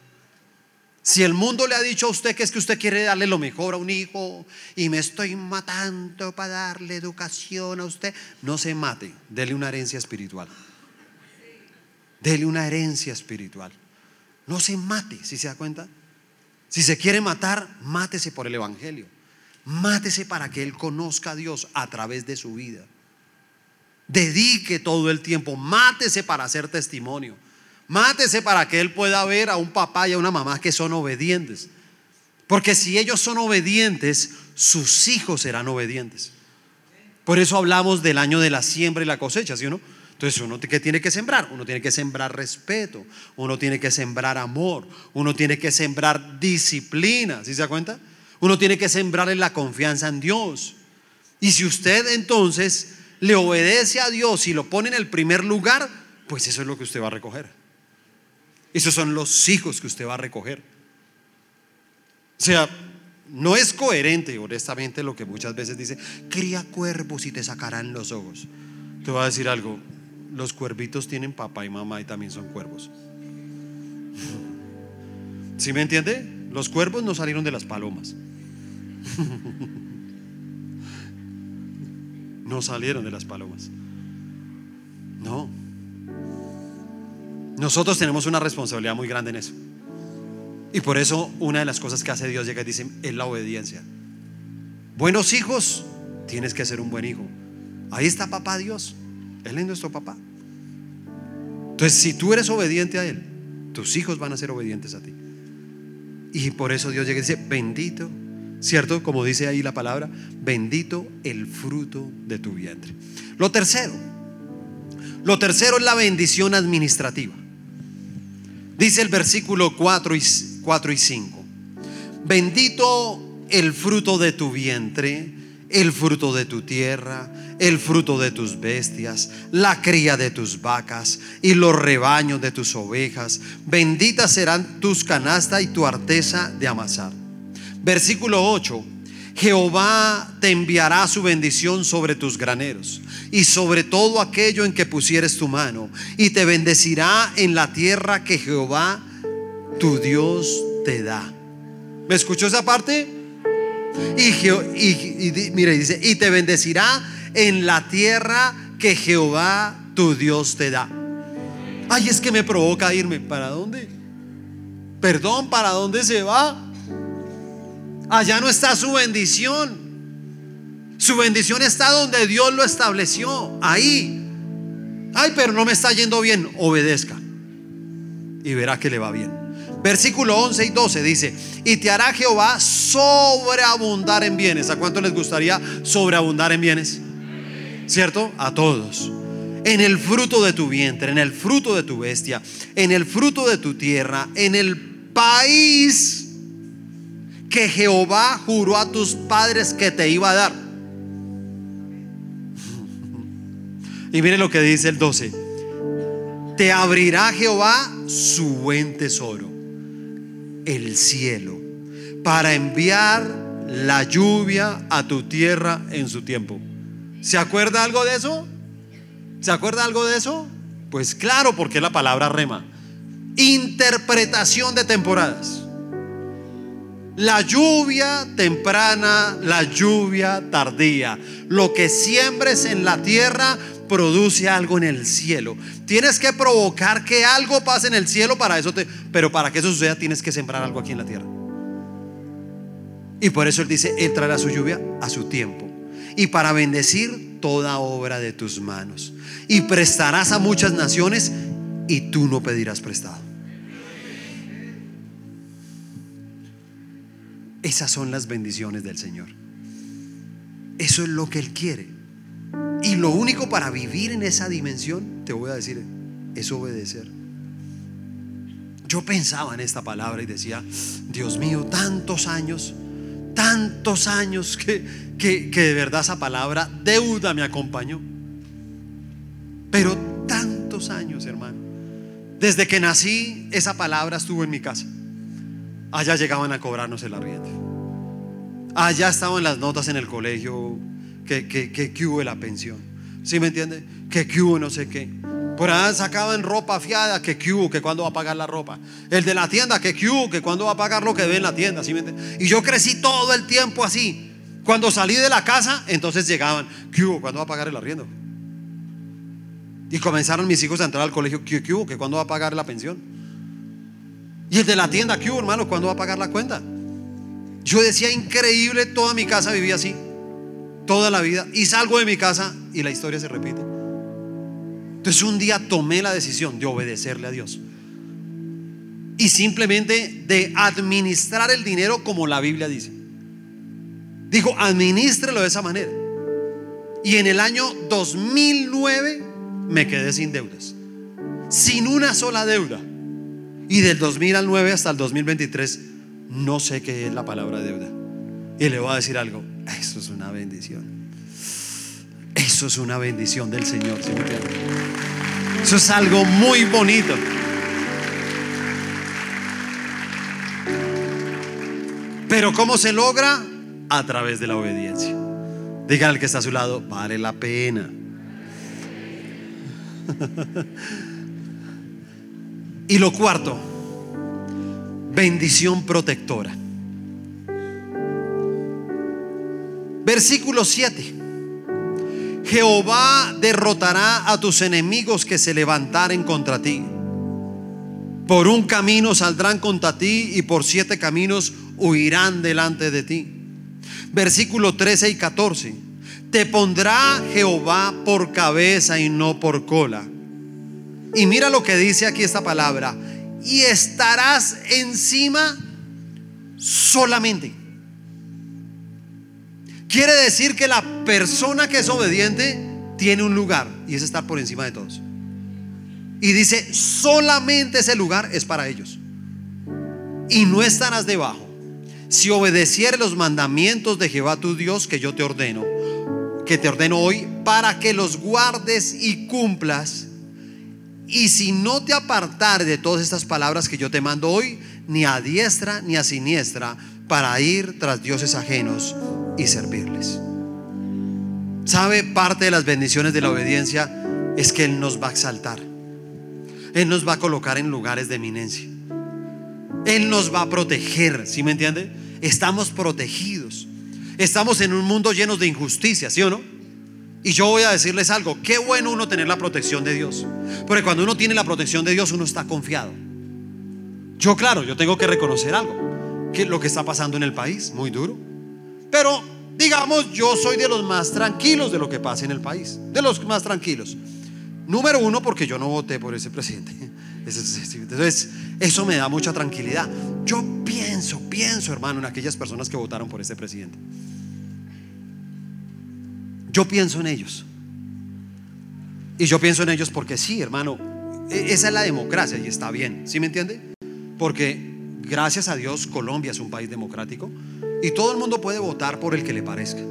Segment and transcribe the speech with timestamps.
[1.04, 3.38] Si el mundo le ha dicho a usted que es que usted quiere darle lo
[3.38, 8.76] mejor a un hijo y me estoy matando para darle educación a usted, no se
[8.76, 10.50] mate, dele una herencia espiritual.
[12.20, 13.72] Dele una herencia espiritual.
[14.48, 15.88] No se mate, si se da cuenta.
[16.70, 19.06] Si se quiere matar, mátese por el Evangelio.
[19.66, 22.86] Mátese para que Él conozca a Dios a través de su vida.
[24.08, 27.36] Dedique todo el tiempo, mátese para hacer testimonio.
[27.88, 30.94] Mátese para que Él pueda ver a un papá y a una mamá que son
[30.94, 31.70] obedientes.
[32.48, 36.32] Porque si ellos son obedientes, sus hijos serán obedientes.
[37.26, 39.82] Por eso hablamos del año de la siembra y la cosecha, ¿sí o no?
[40.18, 44.40] Entonces, uno que tiene que sembrar, uno tiene que sembrar respeto, uno tiene que sembrar
[44.40, 48.00] amor, uno tiene que sembrar disciplina, ¿sí se da cuenta?
[48.40, 50.74] Uno tiene que sembrar la confianza en Dios.
[51.40, 55.88] Y si usted entonces le obedece a Dios y lo pone en el primer lugar,
[56.26, 57.46] pues eso es lo que usted va a recoger.
[58.74, 60.64] Esos son los hijos que usted va a recoger.
[62.40, 62.68] O sea,
[63.30, 65.96] no es coherente, honestamente, lo que muchas veces dice,
[66.28, 68.48] cría cuervos y te sacarán los ojos.
[69.06, 69.80] Te voy a decir algo,
[70.34, 72.90] los cuervitos tienen papá y mamá y también son cuervos.
[75.58, 76.48] ¿Sí me entiende?
[76.52, 78.16] Los cuervos no salieron de las palomas.
[82.48, 83.70] No salieron de las palomas.
[85.20, 85.50] No.
[87.58, 89.52] Nosotros tenemos una responsabilidad muy grande en eso.
[90.72, 93.26] Y por eso una de las cosas que hace Dios llega y dice es la
[93.26, 93.84] obediencia.
[94.98, 95.86] Buenos hijos,
[96.28, 97.26] tienes que ser un buen hijo.
[97.92, 98.96] Ahí está papá Dios.
[99.50, 100.18] Él es nuestro papá.
[101.72, 103.24] Entonces, si tú eres obediente a Él,
[103.74, 105.14] tus hijos van a ser obedientes a ti.
[106.34, 108.10] Y por eso Dios llega y dice, bendito,
[108.60, 109.04] ¿cierto?
[109.04, 110.10] Como dice ahí la palabra,
[110.44, 112.94] bendito el fruto de tu vientre.
[113.38, 113.94] Lo tercero,
[115.24, 117.34] lo tercero es la bendición administrativa.
[118.78, 120.22] Dice el versículo 4 y,
[120.62, 121.46] 4 y 5.
[122.26, 125.34] Bendito el fruto de tu vientre,
[125.70, 131.20] el fruto de tu tierra, el fruto de tus bestias, la cría de tus vacas
[131.42, 133.42] y los rebaños de tus ovejas.
[133.66, 137.12] Benditas serán tus canastas y tu arteza de amasar.
[137.84, 138.84] Versículo 8.
[139.36, 143.02] Jehová te enviará su bendición sobre tus graneros
[143.32, 148.24] y sobre todo aquello en que pusieres tu mano, y te bendecirá en la tierra
[148.24, 149.00] que Jehová
[149.80, 151.32] tu Dios te da.
[152.10, 153.17] ¿Me escuchó esa parte?
[154.18, 160.70] Y, y, mire, dice, y te bendecirá en la tierra que Jehová tu Dios te
[160.70, 160.90] da.
[161.90, 163.20] Ay, es que me provoca irme.
[163.20, 163.88] ¿Para dónde?
[165.02, 166.58] Perdón, ¿para dónde se va?
[168.10, 169.88] Allá no está su bendición.
[170.98, 174.24] Su bendición está donde Dios lo estableció, ahí.
[175.14, 176.50] Ay, pero no me está yendo bien.
[176.58, 177.16] Obedezca
[178.44, 179.47] y verá que le va bien.
[179.88, 184.70] Versículo 11 y 12 dice, y te hará Jehová sobreabundar en bienes.
[184.70, 187.00] ¿A cuánto les gustaría sobreabundar en bienes?
[187.86, 188.34] ¿Cierto?
[188.38, 189.10] A todos.
[189.64, 192.42] En el fruto de tu vientre, en el fruto de tu bestia,
[192.76, 194.78] en el fruto de tu tierra, en el
[195.14, 196.32] país
[197.50, 200.52] que Jehová juró a tus padres que te iba a dar.
[204.12, 205.32] Y mire lo que dice el 12.
[206.58, 209.47] Te abrirá Jehová su buen tesoro,
[210.68, 211.58] el cielo,
[212.24, 213.26] para enviar
[213.68, 216.60] la lluvia a tu tierra en su tiempo.
[217.22, 218.46] ¿Se acuerda algo de eso?
[219.40, 220.46] ¿Se acuerda algo de eso?
[220.92, 222.66] Pues claro, porque la palabra rema.
[223.38, 225.64] Interpretación de temporadas.
[227.16, 231.18] La lluvia temprana, la lluvia tardía.
[231.48, 235.58] Lo que siembres en la tierra produce algo en el cielo.
[235.86, 239.60] Tienes que provocar que algo pase en el cielo para eso te, pero para que
[239.60, 241.26] eso suceda tienes que sembrar algo aquí en la tierra.
[243.20, 245.68] Y por eso él dice, él traerá su lluvia a su tiempo
[246.16, 249.14] y para bendecir toda obra de tus manos.
[249.48, 251.32] Y prestarás a muchas naciones
[251.88, 253.28] y tú no pedirás prestado.
[257.64, 259.28] Esas son las bendiciones del Señor.
[260.78, 261.97] Eso es lo que Él quiere.
[262.98, 265.84] Lo único para vivir en esa dimensión, te voy a decir,
[266.36, 267.08] es obedecer.
[268.88, 270.64] Yo pensaba en esta palabra y decía,
[271.10, 272.74] Dios mío, tantos años,
[273.36, 278.00] tantos años que, que, que de verdad esa palabra deuda me acompañó.
[279.72, 281.58] Pero tantos años, hermano.
[282.40, 284.86] Desde que nací, esa palabra estuvo en mi casa.
[285.92, 288.72] Allá llegaban a cobrarnos el arriendo.
[288.76, 290.78] Allá estaban las notas en el colegio
[291.26, 292.78] que, que, que, hubo la pensión.
[293.28, 293.84] ¿Sí me entiende?
[294.10, 295.10] Que, que no sé qué.
[295.58, 298.80] Por allá sacaban ropa fiada, que que que cuando va a pagar la ropa.
[299.10, 301.44] El de la tienda, que que que cuando va a pagar lo que ve en
[301.44, 301.84] la tienda.
[301.84, 302.38] ¿sí me entiende?
[302.40, 304.32] Y yo crecí todo el tiempo así.
[304.64, 308.08] Cuando salí de la casa, entonces llegaban, que cuando va a pagar el arriendo.
[309.92, 311.44] Y comenzaron mis hijos a entrar al colegio.
[311.44, 311.86] ¿Qué, qué hubo?
[311.86, 312.98] ¿Que cuándo va a pagar la pensión?
[314.50, 315.68] Y el de la tienda, ¿qué hubo, hermano?
[315.68, 316.62] ¿Cuándo va a pagar la cuenta?
[317.66, 319.94] Yo decía, increíble, toda mi casa vivía así.
[320.86, 321.46] Toda la vida.
[321.54, 323.60] Y salgo de mi casa y la historia se repite.
[324.98, 327.60] Entonces un día tomé la decisión de obedecerle a Dios.
[329.18, 332.92] Y simplemente de administrar el dinero como la Biblia dice.
[334.30, 335.90] Dijo, administrelo de esa manera.
[337.04, 339.24] Y en el año 2009
[339.70, 340.76] me quedé sin deudas.
[341.50, 342.80] Sin una sola deuda.
[343.70, 345.80] Y del 2009 hasta el 2023
[346.30, 347.90] no sé qué es la palabra deuda.
[348.60, 349.44] Y le voy a decir algo.
[349.80, 351.07] Eso es una bendición.
[352.58, 354.02] Eso es una bendición del Señor.
[354.02, 354.10] ¿sí?
[355.62, 357.14] Eso es algo muy bonito.
[362.28, 363.46] Pero ¿cómo se logra?
[363.90, 365.16] A través de la obediencia.
[365.88, 367.92] Diga al que está a su lado, vale la pena.
[372.88, 373.56] y lo cuarto,
[375.12, 376.56] bendición protectora.
[380.04, 381.17] Versículo 7.
[382.48, 386.84] Jehová derrotará a tus enemigos que se levantaren contra ti.
[388.28, 393.28] Por un camino saldrán contra ti y por siete caminos huirán delante de ti.
[394.12, 395.76] Versículo 13 y 14.
[396.32, 400.06] Te pondrá Jehová por cabeza y no por cola.
[401.16, 402.96] Y mira lo que dice aquí esta palabra.
[403.44, 405.58] Y estarás encima
[406.58, 407.54] solamente.
[409.88, 412.60] Quiere decir que la persona que es obediente
[412.98, 415.02] tiene un lugar y es estar por encima de todos.
[416.20, 419.00] Y dice, solamente ese lugar es para ellos.
[420.30, 421.48] Y no estarás debajo.
[422.10, 425.64] Si obedecieres los mandamientos de Jehová tu Dios que yo te ordeno,
[426.46, 430.08] que te ordeno hoy, para que los guardes y cumplas.
[431.08, 435.06] Y si no te apartares de todas estas palabras que yo te mando hoy, ni
[435.06, 436.76] a diestra ni a siniestra,
[437.08, 438.96] para ir tras dioses ajenos
[439.38, 440.20] y servirles.
[441.66, 442.04] ¿Sabe?
[442.04, 443.92] Parte de las bendiciones de la obediencia
[444.38, 445.60] es que Él nos va a exaltar.
[446.74, 448.68] Él nos va a colocar en lugares de eminencia.
[449.86, 451.92] Él nos va a proteger, ¿sí me entiende?
[452.22, 453.68] Estamos protegidos.
[454.18, 456.42] Estamos en un mundo lleno de injusticia, ¿sí o no?
[457.24, 460.26] Y yo voy a decirles algo, qué bueno uno tener la protección de Dios.
[460.66, 462.92] Porque cuando uno tiene la protección de Dios, uno está confiado.
[464.18, 467.74] Yo, claro, yo tengo que reconocer algo, que lo que está pasando en el país,
[467.76, 468.18] muy duro.
[468.92, 469.22] Pero,
[469.58, 473.02] digamos, yo soy de los más tranquilos de lo que pasa en el país, de
[473.02, 473.98] los más tranquilos.
[474.68, 476.72] Número uno, porque yo no voté por ese presidente.
[477.26, 478.30] Entonces,
[478.60, 479.90] eso me da mucha tranquilidad.
[480.26, 483.78] Yo pienso, pienso, hermano, en aquellas personas que votaron por ese presidente.
[486.52, 487.46] Yo pienso en ellos.
[489.18, 490.78] Y yo pienso en ellos porque sí, hermano,
[491.30, 493.62] e-, esa es la democracia y está bien, ¿sí me entiende?
[494.18, 494.60] Porque
[495.02, 497.32] gracias a Dios Colombia es un país democrático
[497.84, 499.82] y todo el mundo puede votar por el que le parezca.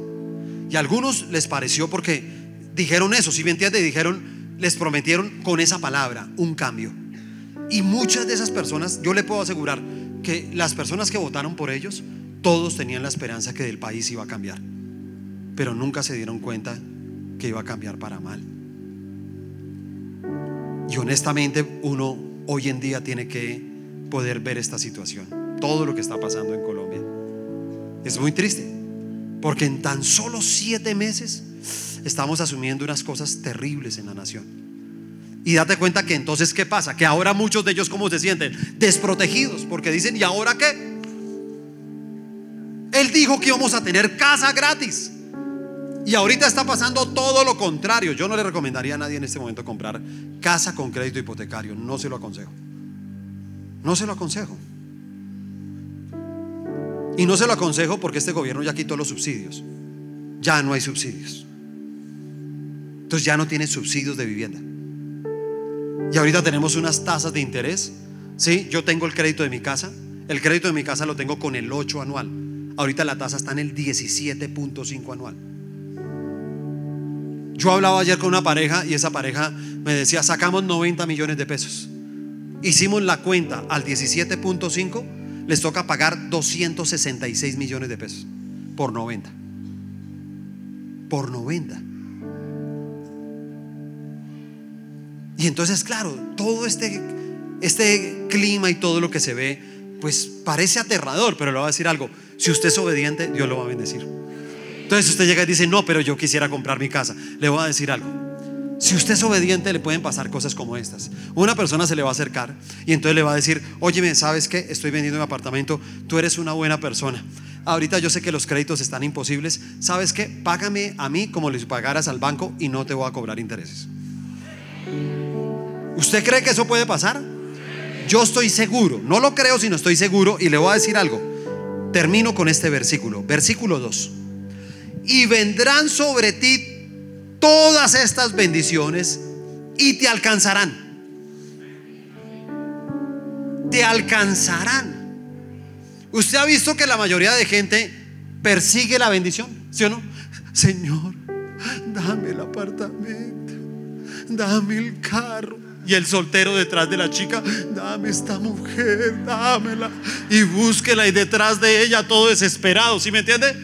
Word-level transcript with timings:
Y 0.69 0.75
a 0.75 0.79
algunos 0.79 1.27
les 1.29 1.47
pareció 1.47 1.89
porque 1.89 2.23
dijeron 2.75 3.13
eso, 3.13 3.31
¿sí 3.31 3.43
me 3.43 3.51
entiende? 3.51 3.81
Dijeron, 3.81 4.55
les 4.57 4.75
prometieron 4.75 5.41
con 5.43 5.59
esa 5.59 5.79
palabra 5.79 6.29
un 6.37 6.55
cambio. 6.55 6.91
Y 7.69 7.81
muchas 7.81 8.27
de 8.27 8.33
esas 8.33 8.51
personas, 8.51 9.01
yo 9.01 9.13
le 9.13 9.23
puedo 9.23 9.41
asegurar 9.41 9.81
que 10.23 10.49
las 10.53 10.73
personas 10.73 11.11
que 11.11 11.17
votaron 11.17 11.55
por 11.55 11.69
ellos, 11.69 12.03
todos 12.41 12.77
tenían 12.77 13.03
la 13.03 13.09
esperanza 13.09 13.53
que 13.53 13.67
el 13.69 13.77
país 13.77 14.09
iba 14.11 14.23
a 14.23 14.27
cambiar, 14.27 14.59
pero 15.55 15.73
nunca 15.73 16.03
se 16.03 16.15
dieron 16.15 16.39
cuenta 16.39 16.77
que 17.39 17.49
iba 17.49 17.59
a 17.59 17.63
cambiar 17.63 17.97
para 17.97 18.19
mal. 18.19 18.41
Y 20.89 20.97
honestamente 20.97 21.79
uno 21.81 22.17
hoy 22.47 22.69
en 22.69 22.79
día 22.79 23.03
tiene 23.03 23.27
que 23.27 23.61
poder 24.09 24.39
ver 24.39 24.57
esta 24.57 24.79
situación, 24.79 25.27
todo 25.59 25.85
lo 25.85 25.93
que 25.93 26.01
está 26.01 26.19
pasando 26.19 26.53
en 26.53 26.63
Colombia. 26.63 26.76
Es 28.07 28.17
muy 28.17 28.31
triste, 28.31 28.65
porque 29.41 29.65
en 29.65 29.81
tan 29.81 30.01
solo 30.01 30.41
siete 30.41 30.95
meses 30.95 31.43
estamos 32.05 32.39
asumiendo 32.39 32.85
unas 32.85 33.03
cosas 33.03 33.41
terribles 33.41 33.97
en 33.97 34.05
la 34.05 34.13
nación. 34.13 34.45
Y 35.43 35.55
date 35.55 35.75
cuenta 35.75 36.05
que 36.05 36.15
entonces, 36.15 36.53
¿qué 36.53 36.65
pasa? 36.65 36.95
Que 36.95 37.05
ahora 37.05 37.33
muchos 37.33 37.65
de 37.65 37.73
ellos, 37.73 37.89
¿cómo 37.89 38.09
se 38.09 38.19
sienten? 38.19 38.57
Desprotegidos, 38.79 39.65
porque 39.65 39.91
dicen, 39.91 40.15
¿y 40.15 40.23
ahora 40.23 40.57
qué? 40.57 40.69
Él 42.93 43.11
dijo 43.11 43.41
que 43.41 43.49
íbamos 43.49 43.73
a 43.73 43.83
tener 43.83 44.15
casa 44.15 44.53
gratis. 44.53 45.11
Y 46.05 46.15
ahorita 46.15 46.47
está 46.47 46.63
pasando 46.63 47.09
todo 47.09 47.43
lo 47.43 47.57
contrario. 47.57 48.13
Yo 48.13 48.29
no 48.29 48.37
le 48.37 48.43
recomendaría 48.43 48.95
a 48.95 48.97
nadie 48.97 49.17
en 49.17 49.25
este 49.25 49.37
momento 49.37 49.65
comprar 49.65 50.01
casa 50.39 50.73
con 50.73 50.91
crédito 50.91 51.19
hipotecario. 51.19 51.75
No 51.75 51.97
se 51.97 52.07
lo 52.07 52.15
aconsejo. 52.15 52.53
No 53.83 53.97
se 53.97 54.05
lo 54.05 54.13
aconsejo. 54.13 54.57
Y 57.17 57.25
no 57.25 57.35
se 57.35 57.47
lo 57.47 57.53
aconsejo 57.53 57.99
porque 57.99 58.19
este 58.19 58.31
gobierno 58.31 58.63
ya 58.63 58.73
quitó 58.73 58.95
los 58.95 59.07
subsidios. 59.07 59.63
Ya 60.39 60.61
no 60.61 60.73
hay 60.73 60.81
subsidios. 60.81 61.45
Entonces 63.03 63.25
ya 63.25 63.37
no 63.37 63.47
tiene 63.47 63.65
subsidios 63.65 64.15
de 64.17 64.25
vivienda. 64.25 64.59
Y 66.13 66.17
ahorita 66.17 66.43
tenemos 66.43 66.75
unas 66.75 67.03
tasas 67.03 67.33
de 67.33 67.41
interés. 67.41 67.91
Sí, 68.37 68.67
yo 68.69 68.83
tengo 68.83 69.07
el 69.07 69.13
crédito 69.13 69.43
de 69.43 69.49
mi 69.49 69.59
casa. 69.59 69.91
El 70.27 70.41
crédito 70.41 70.67
de 70.67 70.73
mi 70.73 70.83
casa 70.83 71.05
lo 71.05 71.15
tengo 71.15 71.39
con 71.39 71.55
el 71.55 71.71
8 71.71 72.01
anual. 72.01 72.29
Ahorita 72.77 73.03
la 73.03 73.17
tasa 73.17 73.37
está 73.37 73.51
en 73.51 73.59
el 73.59 73.73
17.5 73.73 75.13
anual. 75.13 75.35
Yo 77.55 77.71
hablaba 77.71 77.99
ayer 77.99 78.19
con 78.19 78.27
una 78.27 78.43
pareja 78.43 78.85
y 78.85 78.93
esa 78.93 79.09
pareja 79.09 79.49
me 79.49 79.93
decía, 79.93 80.21
sacamos 80.21 80.63
90 80.63 81.07
millones 81.07 81.37
de 81.37 81.45
pesos. 81.47 81.89
Hicimos 82.61 83.01
la 83.01 83.17
cuenta 83.17 83.63
al 83.69 83.83
17.5, 83.83 85.03
les 85.47 85.61
toca 85.61 85.87
pagar 85.87 86.29
266 86.29 87.57
millones 87.57 87.89
de 87.89 87.97
pesos 87.97 88.27
por 88.75 88.91
90. 88.91 89.29
Por 91.09 91.31
90. 91.31 91.81
Y 95.37 95.47
entonces, 95.47 95.83
claro, 95.83 96.11
todo 96.35 96.65
este, 96.65 97.01
este 97.61 98.25
clima 98.29 98.69
y 98.69 98.75
todo 98.75 98.99
lo 98.99 99.09
que 99.09 99.19
se 99.19 99.33
ve, 99.33 99.61
pues 100.01 100.29
parece 100.43 100.79
aterrador, 100.79 101.37
pero 101.37 101.51
le 101.51 101.57
voy 101.57 101.65
a 101.65 101.67
decir 101.67 101.87
algo. 101.87 102.09
Si 102.37 102.51
usted 102.51 102.69
es 102.69 102.77
obediente, 102.77 103.31
Dios 103.31 103.47
lo 103.47 103.57
va 103.57 103.63
a 103.63 103.67
bendecir. 103.67 104.05
Entonces 104.83 105.09
usted 105.09 105.25
llega 105.25 105.43
y 105.43 105.45
dice, 105.45 105.67
no, 105.67 105.85
pero 105.85 106.01
yo 106.01 106.17
quisiera 106.17 106.49
comprar 106.49 106.79
mi 106.79 106.89
casa. 106.89 107.15
Le 107.39 107.49
voy 107.49 107.61
a 107.61 107.67
decir 107.67 107.91
algo. 107.91 108.26
Si 108.79 108.95
usted 108.95 109.15
es 109.15 109.23
obediente, 109.23 109.73
le 109.73 109.79
pueden 109.79 110.01
pasar 110.01 110.29
cosas 110.29 110.53
como 110.53 110.77
estas. 110.77 111.09
Una 111.33 111.55
persona 111.55 111.87
se 111.87 111.95
le 111.95 112.03
va 112.03 112.09
a 112.09 112.11
acercar 112.11 112.55
y 112.85 112.93
entonces 112.93 113.15
le 113.15 113.23
va 113.23 113.33
a 113.33 113.35
decir, 113.35 113.61
óyeme, 113.79 114.13
¿sabes 114.13 114.47
qué? 114.47 114.67
Estoy 114.69 114.91
vendiendo 114.91 115.17
mi 115.17 115.23
apartamento, 115.23 115.81
tú 116.07 116.19
eres 116.19 116.37
una 116.37 116.53
buena 116.53 116.79
persona. 116.79 117.23
Ahorita 117.65 117.99
yo 117.99 118.09
sé 118.09 118.21
que 118.21 118.31
los 118.31 118.45
créditos 118.45 118.79
están 118.79 119.03
imposibles. 119.03 119.59
¿Sabes 119.79 120.13
qué? 120.13 120.25
Págame 120.43 120.93
a 120.97 121.09
mí 121.09 121.27
como 121.27 121.49
les 121.49 121.65
pagaras 121.65 122.07
al 122.07 122.19
banco 122.19 122.53
y 122.59 122.69
no 122.69 122.85
te 122.85 122.93
voy 122.93 123.09
a 123.09 123.11
cobrar 123.11 123.39
intereses. 123.39 123.87
¿Usted 125.97 126.23
cree 126.23 126.43
que 126.43 126.51
eso 126.51 126.65
puede 126.65 126.85
pasar? 126.85 127.21
Yo 128.07 128.23
estoy 128.23 128.49
seguro, 128.49 129.01
no 129.03 129.19
lo 129.19 129.35
creo, 129.35 129.59
sino 129.59 129.75
estoy 129.75 129.95
seguro 129.95 130.37
y 130.39 130.49
le 130.49 130.57
voy 130.57 130.71
a 130.71 130.75
decir 130.75 130.95
algo. 130.95 131.19
Termino 131.91 132.35
con 132.35 132.47
este 132.47 132.69
versículo, 132.69 133.23
versículo 133.23 133.79
2. 133.79 134.11
Y 135.05 135.25
vendrán 135.25 135.89
sobre 135.89 136.31
ti 136.31 136.76
todas 137.39 137.95
estas 137.95 138.33
bendiciones 138.33 139.19
y 139.77 139.97
te 139.99 140.07
alcanzarán. 140.07 140.87
Te 143.69 143.83
alcanzarán. 143.83 144.97
Usted 146.11 146.37
ha 146.37 146.45
visto 146.45 146.75
que 146.75 146.87
la 146.87 146.97
mayoría 146.97 147.33
de 147.33 147.45
gente 147.45 147.93
persigue 148.41 148.97
la 148.97 149.09
bendición, 149.09 149.47
¿sí 149.71 149.83
o 149.83 149.89
no? 149.89 150.01
Señor, 150.53 151.13
dame 151.93 152.31
el 152.31 152.39
apartamento, 152.39 153.53
dame 154.29 154.77
el 154.77 155.01
carro. 155.01 155.67
Y 155.85 155.93
el 155.93 156.05
soltero 156.05 156.53
detrás 156.53 156.89
de 156.89 156.97
la 156.97 157.09
chica, 157.09 157.41
dame 157.73 158.09
esta 158.09 158.39
mujer, 158.39 159.23
dámela. 159.23 159.89
Y 160.29 160.43
búsquela 160.43 161.07
y 161.07 161.11
detrás 161.11 161.61
de 161.61 161.81
ella 161.81 162.05
todo 162.05 162.27
desesperado, 162.27 162.99
¿sí 162.99 163.09
me 163.09 163.19
entiende? 163.19 163.55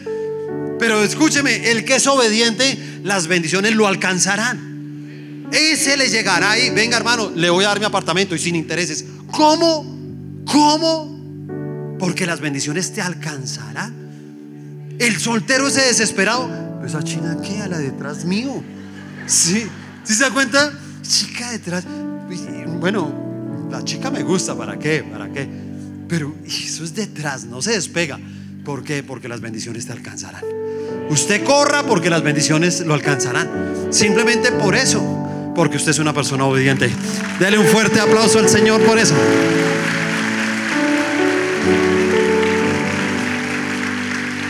Pero 0.78 1.02
escúcheme, 1.02 1.70
el 1.70 1.84
que 1.84 1.96
es 1.96 2.06
obediente, 2.06 3.00
las 3.02 3.26
bendiciones 3.26 3.74
lo 3.74 3.86
alcanzarán. 3.86 5.48
Ese 5.52 5.96
le 5.96 6.08
llegará 6.08 6.58
y 6.58 6.70
venga 6.70 6.96
hermano, 6.96 7.30
le 7.34 7.50
voy 7.50 7.64
a 7.64 7.68
dar 7.68 7.78
mi 7.78 7.86
apartamento 7.86 8.34
y 8.34 8.38
sin 8.38 8.56
intereses. 8.56 9.04
¿Cómo? 9.30 9.84
¿Cómo? 10.50 11.96
Porque 11.98 12.26
las 12.26 12.40
bendiciones 12.40 12.92
te 12.92 13.00
alcanzarán. 13.00 13.94
El 14.98 15.18
soltero 15.18 15.68
ese 15.68 15.82
desesperado, 15.82 16.48
esa 16.84 17.02
china 17.02 17.36
que 17.42 17.60
a 17.60 17.68
la 17.68 17.78
detrás 17.78 18.24
mío. 18.24 18.62
Sí, 19.26 19.66
¿sí 20.04 20.14
se 20.14 20.24
da 20.24 20.30
cuenta? 20.30 20.72
Chica 21.02 21.50
detrás. 21.50 21.84
Bueno, 22.80 23.68
la 23.70 23.84
chica 23.84 24.10
me 24.10 24.22
gusta, 24.22 24.56
¿para 24.56 24.78
qué? 24.78 25.02
¿Para 25.02 25.30
qué? 25.32 25.48
Pero 26.08 26.34
eso 26.46 26.84
es 26.84 26.94
detrás, 26.94 27.44
no 27.44 27.62
se 27.62 27.72
despega. 27.72 28.18
¿Por 28.64 28.82
qué? 28.82 29.02
Porque 29.02 29.28
las 29.28 29.42
bendiciones 29.42 29.86
te 29.86 29.92
alcanzarán. 29.92 30.42
Usted 31.10 31.44
corra 31.44 31.82
porque 31.82 32.08
las 32.08 32.22
bendiciones 32.22 32.80
lo 32.80 32.94
alcanzarán. 32.94 33.48
Simplemente 33.90 34.52
por 34.52 34.74
eso, 34.74 35.52
porque 35.54 35.76
usted 35.76 35.90
es 35.90 35.98
una 35.98 36.14
persona 36.14 36.46
obediente. 36.46 36.90
Dele 37.38 37.58
un 37.58 37.66
fuerte 37.66 38.00
aplauso 38.00 38.38
al 38.38 38.48
Señor 38.48 38.80
por 38.82 38.98
eso. 38.98 39.14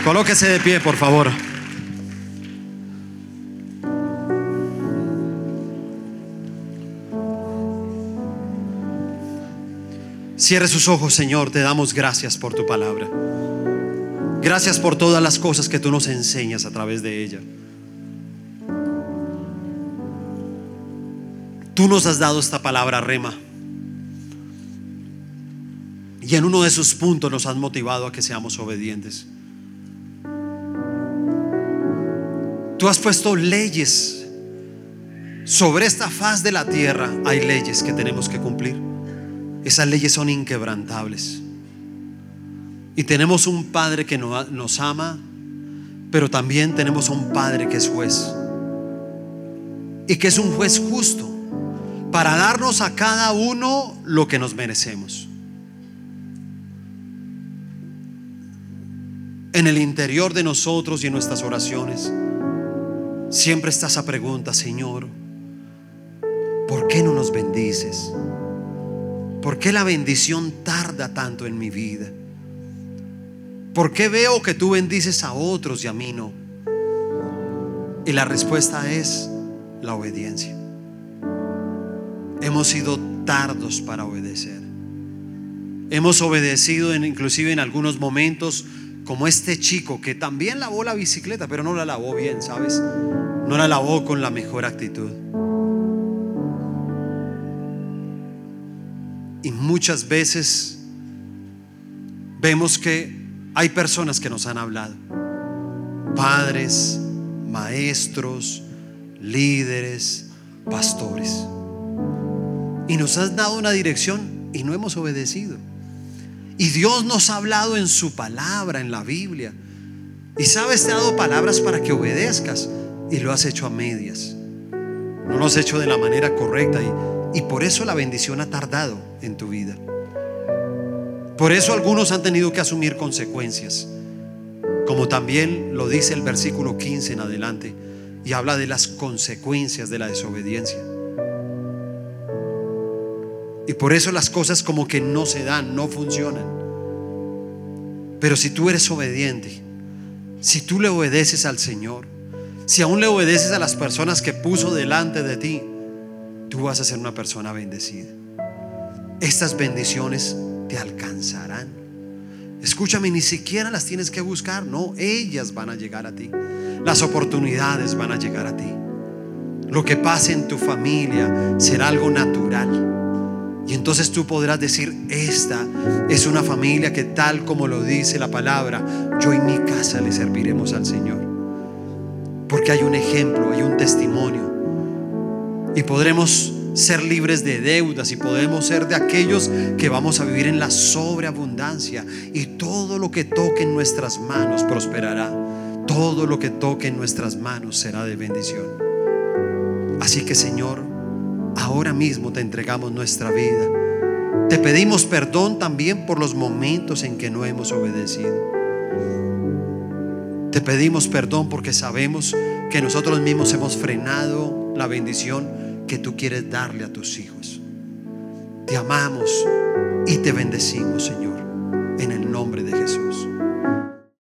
Colóquese 0.05 0.47
de 0.47 0.59
pie, 0.61 0.79
por 0.79 0.95
favor. 0.95 1.29
Cierre 10.37 10.67
sus 10.69 10.87
ojos, 10.87 11.13
Señor. 11.13 11.51
Te 11.51 11.59
damos 11.59 11.93
gracias 11.93 12.37
por 12.37 12.53
tu 12.53 12.65
palabra. 12.65 13.07
Gracias 14.45 14.79
por 14.79 14.95
todas 14.95 15.23
las 15.23 15.39
cosas 15.39 15.67
que 15.67 15.79
tú 15.79 15.89
nos 15.89 16.05
enseñas 16.05 16.65
a 16.65 16.69
través 16.69 17.01
de 17.01 17.23
ella. 17.23 17.39
Tú 21.73 21.87
nos 21.87 22.05
has 22.05 22.19
dado 22.19 22.39
esta 22.39 22.61
palabra 22.61 23.01
rema. 23.01 23.33
Y 26.21 26.35
en 26.35 26.45
uno 26.45 26.61
de 26.61 26.69
sus 26.69 26.93
puntos 26.93 27.31
nos 27.31 27.47
has 27.47 27.55
motivado 27.55 28.05
a 28.05 28.11
que 28.11 28.21
seamos 28.21 28.59
obedientes. 28.59 29.25
Tú 32.77 32.87
has 32.87 32.99
puesto 32.99 33.35
leyes 33.35 34.27
sobre 35.45 35.87
esta 35.87 36.07
faz 36.07 36.43
de 36.43 36.51
la 36.51 36.69
tierra. 36.69 37.11
Hay 37.25 37.43
leyes 37.43 37.81
que 37.81 37.93
tenemos 37.93 38.29
que 38.29 38.37
cumplir. 38.37 38.79
Esas 39.63 39.87
leyes 39.87 40.13
son 40.13 40.29
inquebrantables. 40.29 41.41
Y 42.95 43.03
tenemos 43.03 43.45
un 43.45 43.65
Padre 43.65 44.05
que 44.05 44.17
nos 44.17 44.79
ama, 44.79 45.19
pero 46.11 46.29
también 46.29 46.75
tenemos 46.75 47.09
un 47.09 47.33
Padre 47.33 47.67
que 47.67 47.77
es 47.77 47.89
juez. 47.89 48.33
Y 50.07 50.15
que 50.15 50.27
es 50.27 50.37
un 50.37 50.51
juez 50.51 50.79
justo 50.79 51.29
para 52.11 52.37
darnos 52.37 52.79
a 52.79 52.95
cada 52.95 53.33
uno 53.33 53.93
lo 54.05 54.27
que 54.27 54.39
nos 54.39 54.55
merecemos. 54.55 55.27
En 59.51 59.67
el 59.67 59.77
interior 59.77 60.33
de 60.33 60.43
nosotros 60.43 61.03
y 61.03 61.07
en 61.07 61.13
nuestras 61.13 61.43
oraciones, 61.43 62.11
siempre 63.29 63.69
está 63.69 63.87
esa 63.87 64.05
pregunta, 64.05 64.53
Señor, 64.53 65.07
¿por 66.69 66.87
qué 66.87 67.03
no 67.03 67.13
nos 67.13 67.33
bendices? 67.33 68.11
¿Por 69.41 69.59
qué 69.59 69.73
la 69.73 69.83
bendición 69.83 70.53
tarda 70.63 71.13
tanto 71.13 71.45
en 71.45 71.57
mi 71.57 71.69
vida? 71.69 72.07
¿Por 73.75 73.91
qué 73.91 74.07
veo 74.07 74.41
que 74.41 74.53
tú 74.53 74.69
bendices 74.69 75.25
a 75.25 75.33
otros 75.33 75.83
y 75.83 75.87
a 75.87 75.93
mí 75.93 76.13
no? 76.13 76.31
Y 78.05 78.13
la 78.13 78.23
respuesta 78.23 78.89
es 78.89 79.29
la 79.81 79.95
obediencia. 79.95 80.55
Hemos 82.41 82.67
sido 82.67 82.97
tardos 83.25 83.81
para 83.81 84.05
obedecer. 84.05 84.61
Hemos 85.89 86.21
obedecido 86.21 86.95
inclusive 86.95 87.51
en 87.51 87.59
algunos 87.59 87.99
momentos 87.99 88.63
como 89.03 89.27
este 89.27 89.59
chico 89.59 89.99
que 89.99 90.15
también 90.15 90.61
lavó 90.61 90.85
la 90.85 90.93
bicicleta, 90.93 91.49
pero 91.49 91.61
no 91.61 91.75
la 91.75 91.83
lavó 91.83 92.15
bien, 92.15 92.41
¿sabes? 92.41 92.79
No 92.79 93.57
la 93.57 93.67
lavó 93.67 94.05
con 94.05 94.21
la 94.21 94.29
mejor 94.29 94.63
actitud. 94.63 95.11
Y 99.43 99.51
muchas 99.51 100.07
veces 100.07 100.79
vemos 102.39 102.79
que 102.79 103.24
hay 103.55 103.69
personas 103.69 104.19
que 104.19 104.29
nos 104.29 104.47
han 104.47 104.57
hablado, 104.57 104.93
padres, 106.13 106.99
maestros, 107.47 108.61
líderes, 109.21 110.27
pastores. 110.69 111.45
Y 112.89 112.97
nos 112.97 113.17
has 113.17 113.35
dado 113.37 113.57
una 113.57 113.71
dirección 113.71 114.49
y 114.51 114.63
no 114.63 114.73
hemos 114.73 114.97
obedecido. 114.97 115.57
Y 116.57 116.69
Dios 116.69 117.05
nos 117.05 117.29
ha 117.29 117.37
hablado 117.37 117.77
en 117.77 117.87
su 117.87 118.13
palabra, 118.13 118.81
en 118.81 118.91
la 118.91 119.03
Biblia. 119.03 119.53
Y 120.37 120.43
sabes, 120.43 120.85
te 120.85 120.91
ha 120.91 120.95
dado 120.95 121.15
palabras 121.15 121.61
para 121.61 121.81
que 121.81 121.93
obedezcas 121.93 122.69
y 123.09 123.19
lo 123.19 123.31
has 123.31 123.45
hecho 123.45 123.65
a 123.65 123.69
medias. 123.69 124.35
No 125.27 125.37
lo 125.37 125.45
has 125.45 125.55
hecho 125.55 125.79
de 125.79 125.87
la 125.87 125.97
manera 125.97 126.35
correcta 126.35 126.81
y, 126.81 127.39
y 127.39 127.41
por 127.43 127.63
eso 127.63 127.85
la 127.85 127.93
bendición 127.93 128.41
ha 128.41 128.49
tardado 128.49 128.97
en 129.21 129.37
tu 129.37 129.47
vida. 129.47 129.77
Por 131.37 131.51
eso 131.51 131.73
algunos 131.73 132.11
han 132.13 132.23
tenido 132.23 132.53
que 132.53 132.61
asumir 132.61 132.95
consecuencias, 132.95 133.87
como 134.87 135.09
también 135.09 135.75
lo 135.75 135.89
dice 135.89 136.13
el 136.13 136.21
versículo 136.21 136.77
15 136.77 137.13
en 137.13 137.19
adelante, 137.19 137.73
y 138.23 138.31
habla 138.31 138.55
de 138.55 138.67
las 138.67 138.87
consecuencias 138.87 139.89
de 139.89 139.99
la 139.99 140.07
desobediencia. 140.07 140.79
Y 143.67 143.73
por 143.73 143.91
eso 143.91 144.13
las 144.13 144.29
cosas 144.29 144.63
como 144.63 144.87
que 144.87 145.01
no 145.01 145.25
se 145.25 145.43
dan, 145.43 145.75
no 145.75 145.89
funcionan. 145.89 146.45
Pero 148.21 148.37
si 148.37 148.51
tú 148.51 148.69
eres 148.69 148.89
obediente, 148.89 149.61
si 150.39 150.61
tú 150.61 150.79
le 150.79 150.87
obedeces 150.87 151.45
al 151.45 151.59
Señor, 151.59 152.05
si 152.65 152.81
aún 152.81 153.01
le 153.01 153.07
obedeces 153.07 153.51
a 153.51 153.59
las 153.59 153.75
personas 153.75 154.21
que 154.21 154.31
puso 154.31 154.73
delante 154.73 155.21
de 155.21 155.35
ti, 155.35 155.61
tú 156.49 156.61
vas 156.61 156.79
a 156.79 156.85
ser 156.85 156.97
una 156.97 157.13
persona 157.13 157.51
bendecida. 157.51 158.09
Estas 159.19 159.57
bendiciones 159.57 160.37
te 160.67 160.77
alcanzarán. 160.77 161.67
Escúchame, 162.61 163.11
ni 163.11 163.21
siquiera 163.21 163.69
las 163.69 163.85
tienes 163.85 164.09
que 164.09 164.21
buscar, 164.21 164.65
no, 164.65 164.93
ellas 164.97 165.53
van 165.53 165.69
a 165.69 165.75
llegar 165.75 166.07
a 166.07 166.13
ti. 166.13 166.31
Las 166.83 167.01
oportunidades 167.01 167.95
van 167.95 168.11
a 168.11 168.17
llegar 168.17 168.47
a 168.47 168.57
ti. 168.57 168.71
Lo 169.69 169.83
que 169.83 169.97
pase 169.97 170.33
en 170.33 170.47
tu 170.47 170.57
familia 170.57 171.55
será 171.57 171.89
algo 171.89 172.09
natural. 172.09 173.63
Y 173.67 173.73
entonces 173.73 174.11
tú 174.11 174.25
podrás 174.25 174.59
decir, 174.59 174.95
esta 175.09 175.65
es 176.09 176.27
una 176.27 176.43
familia 176.43 176.93
que 176.93 177.03
tal 177.03 177.45
como 177.45 177.67
lo 177.67 177.83
dice 177.83 178.19
la 178.19 178.29
palabra, 178.29 178.83
yo 179.19 179.33
y 179.33 179.39
mi 179.39 179.57
casa 179.59 180.01
le 180.01 180.11
serviremos 180.11 180.73
al 180.73 180.85
Señor. 180.85 181.19
Porque 182.47 182.71
hay 182.71 182.83
un 182.83 182.93
ejemplo, 182.93 183.51
hay 183.51 183.63
un 183.63 183.75
testimonio. 183.75 184.53
Y 185.75 185.83
podremos 185.83 186.54
ser 186.75 187.01
libres 187.03 187.43
de 187.43 187.61
deudas 187.61 188.11
y 188.11 188.17
podemos 188.17 188.67
ser 188.67 188.87
de 188.87 188.95
aquellos 188.95 189.49
que 189.77 189.89
vamos 189.89 190.19
a 190.19 190.25
vivir 190.25 190.45
en 190.47 190.59
la 190.59 190.69
sobreabundancia. 190.69 192.05
Y 192.33 192.45
todo 192.57 192.99
lo 192.99 193.09
que 193.11 193.23
toque 193.23 193.63
en 193.63 193.73
nuestras 193.73 194.19
manos 194.19 194.63
prosperará. 194.63 195.31
Todo 195.87 196.25
lo 196.25 196.37
que 196.37 196.49
toque 196.49 196.87
en 196.87 196.97
nuestras 196.97 197.37
manos 197.37 197.77
será 197.77 198.05
de 198.05 198.15
bendición. 198.15 198.65
Así 200.01 200.25
que 200.25 200.35
Señor, 200.35 200.83
ahora 201.55 201.93
mismo 201.93 202.31
te 202.33 202.41
entregamos 202.41 202.91
nuestra 202.91 203.31
vida. 203.31 203.67
Te 204.49 204.59
pedimos 204.59 205.05
perdón 205.05 205.57
también 205.57 206.05
por 206.05 206.19
los 206.19 206.35
momentos 206.35 207.03
en 207.03 207.17
que 207.17 207.29
no 207.29 207.45
hemos 207.45 207.71
obedecido. 207.71 208.51
Te 210.51 210.61
pedimos 210.61 211.07
perdón 211.07 211.49
porque 211.49 211.73
sabemos 211.73 212.35
que 212.69 212.81
nosotros 212.81 213.19
mismos 213.21 213.53
hemos 213.53 213.77
frenado 213.77 214.73
la 214.75 214.87
bendición 214.87 215.64
que 215.87 215.97
tú 215.97 216.15
quieres 216.15 216.49
darle 216.49 216.83
a 216.83 216.91
tus 216.91 217.19
hijos. 217.19 217.61
Te 218.65 218.77
amamos 218.77 219.29
y 220.07 220.17
te 220.17 220.31
bendecimos, 220.31 221.05
Señor, 221.05 221.39
en 221.99 222.11
el 222.11 222.31
nombre 222.31 222.63
de 222.63 222.71
Jesús. 222.71 223.27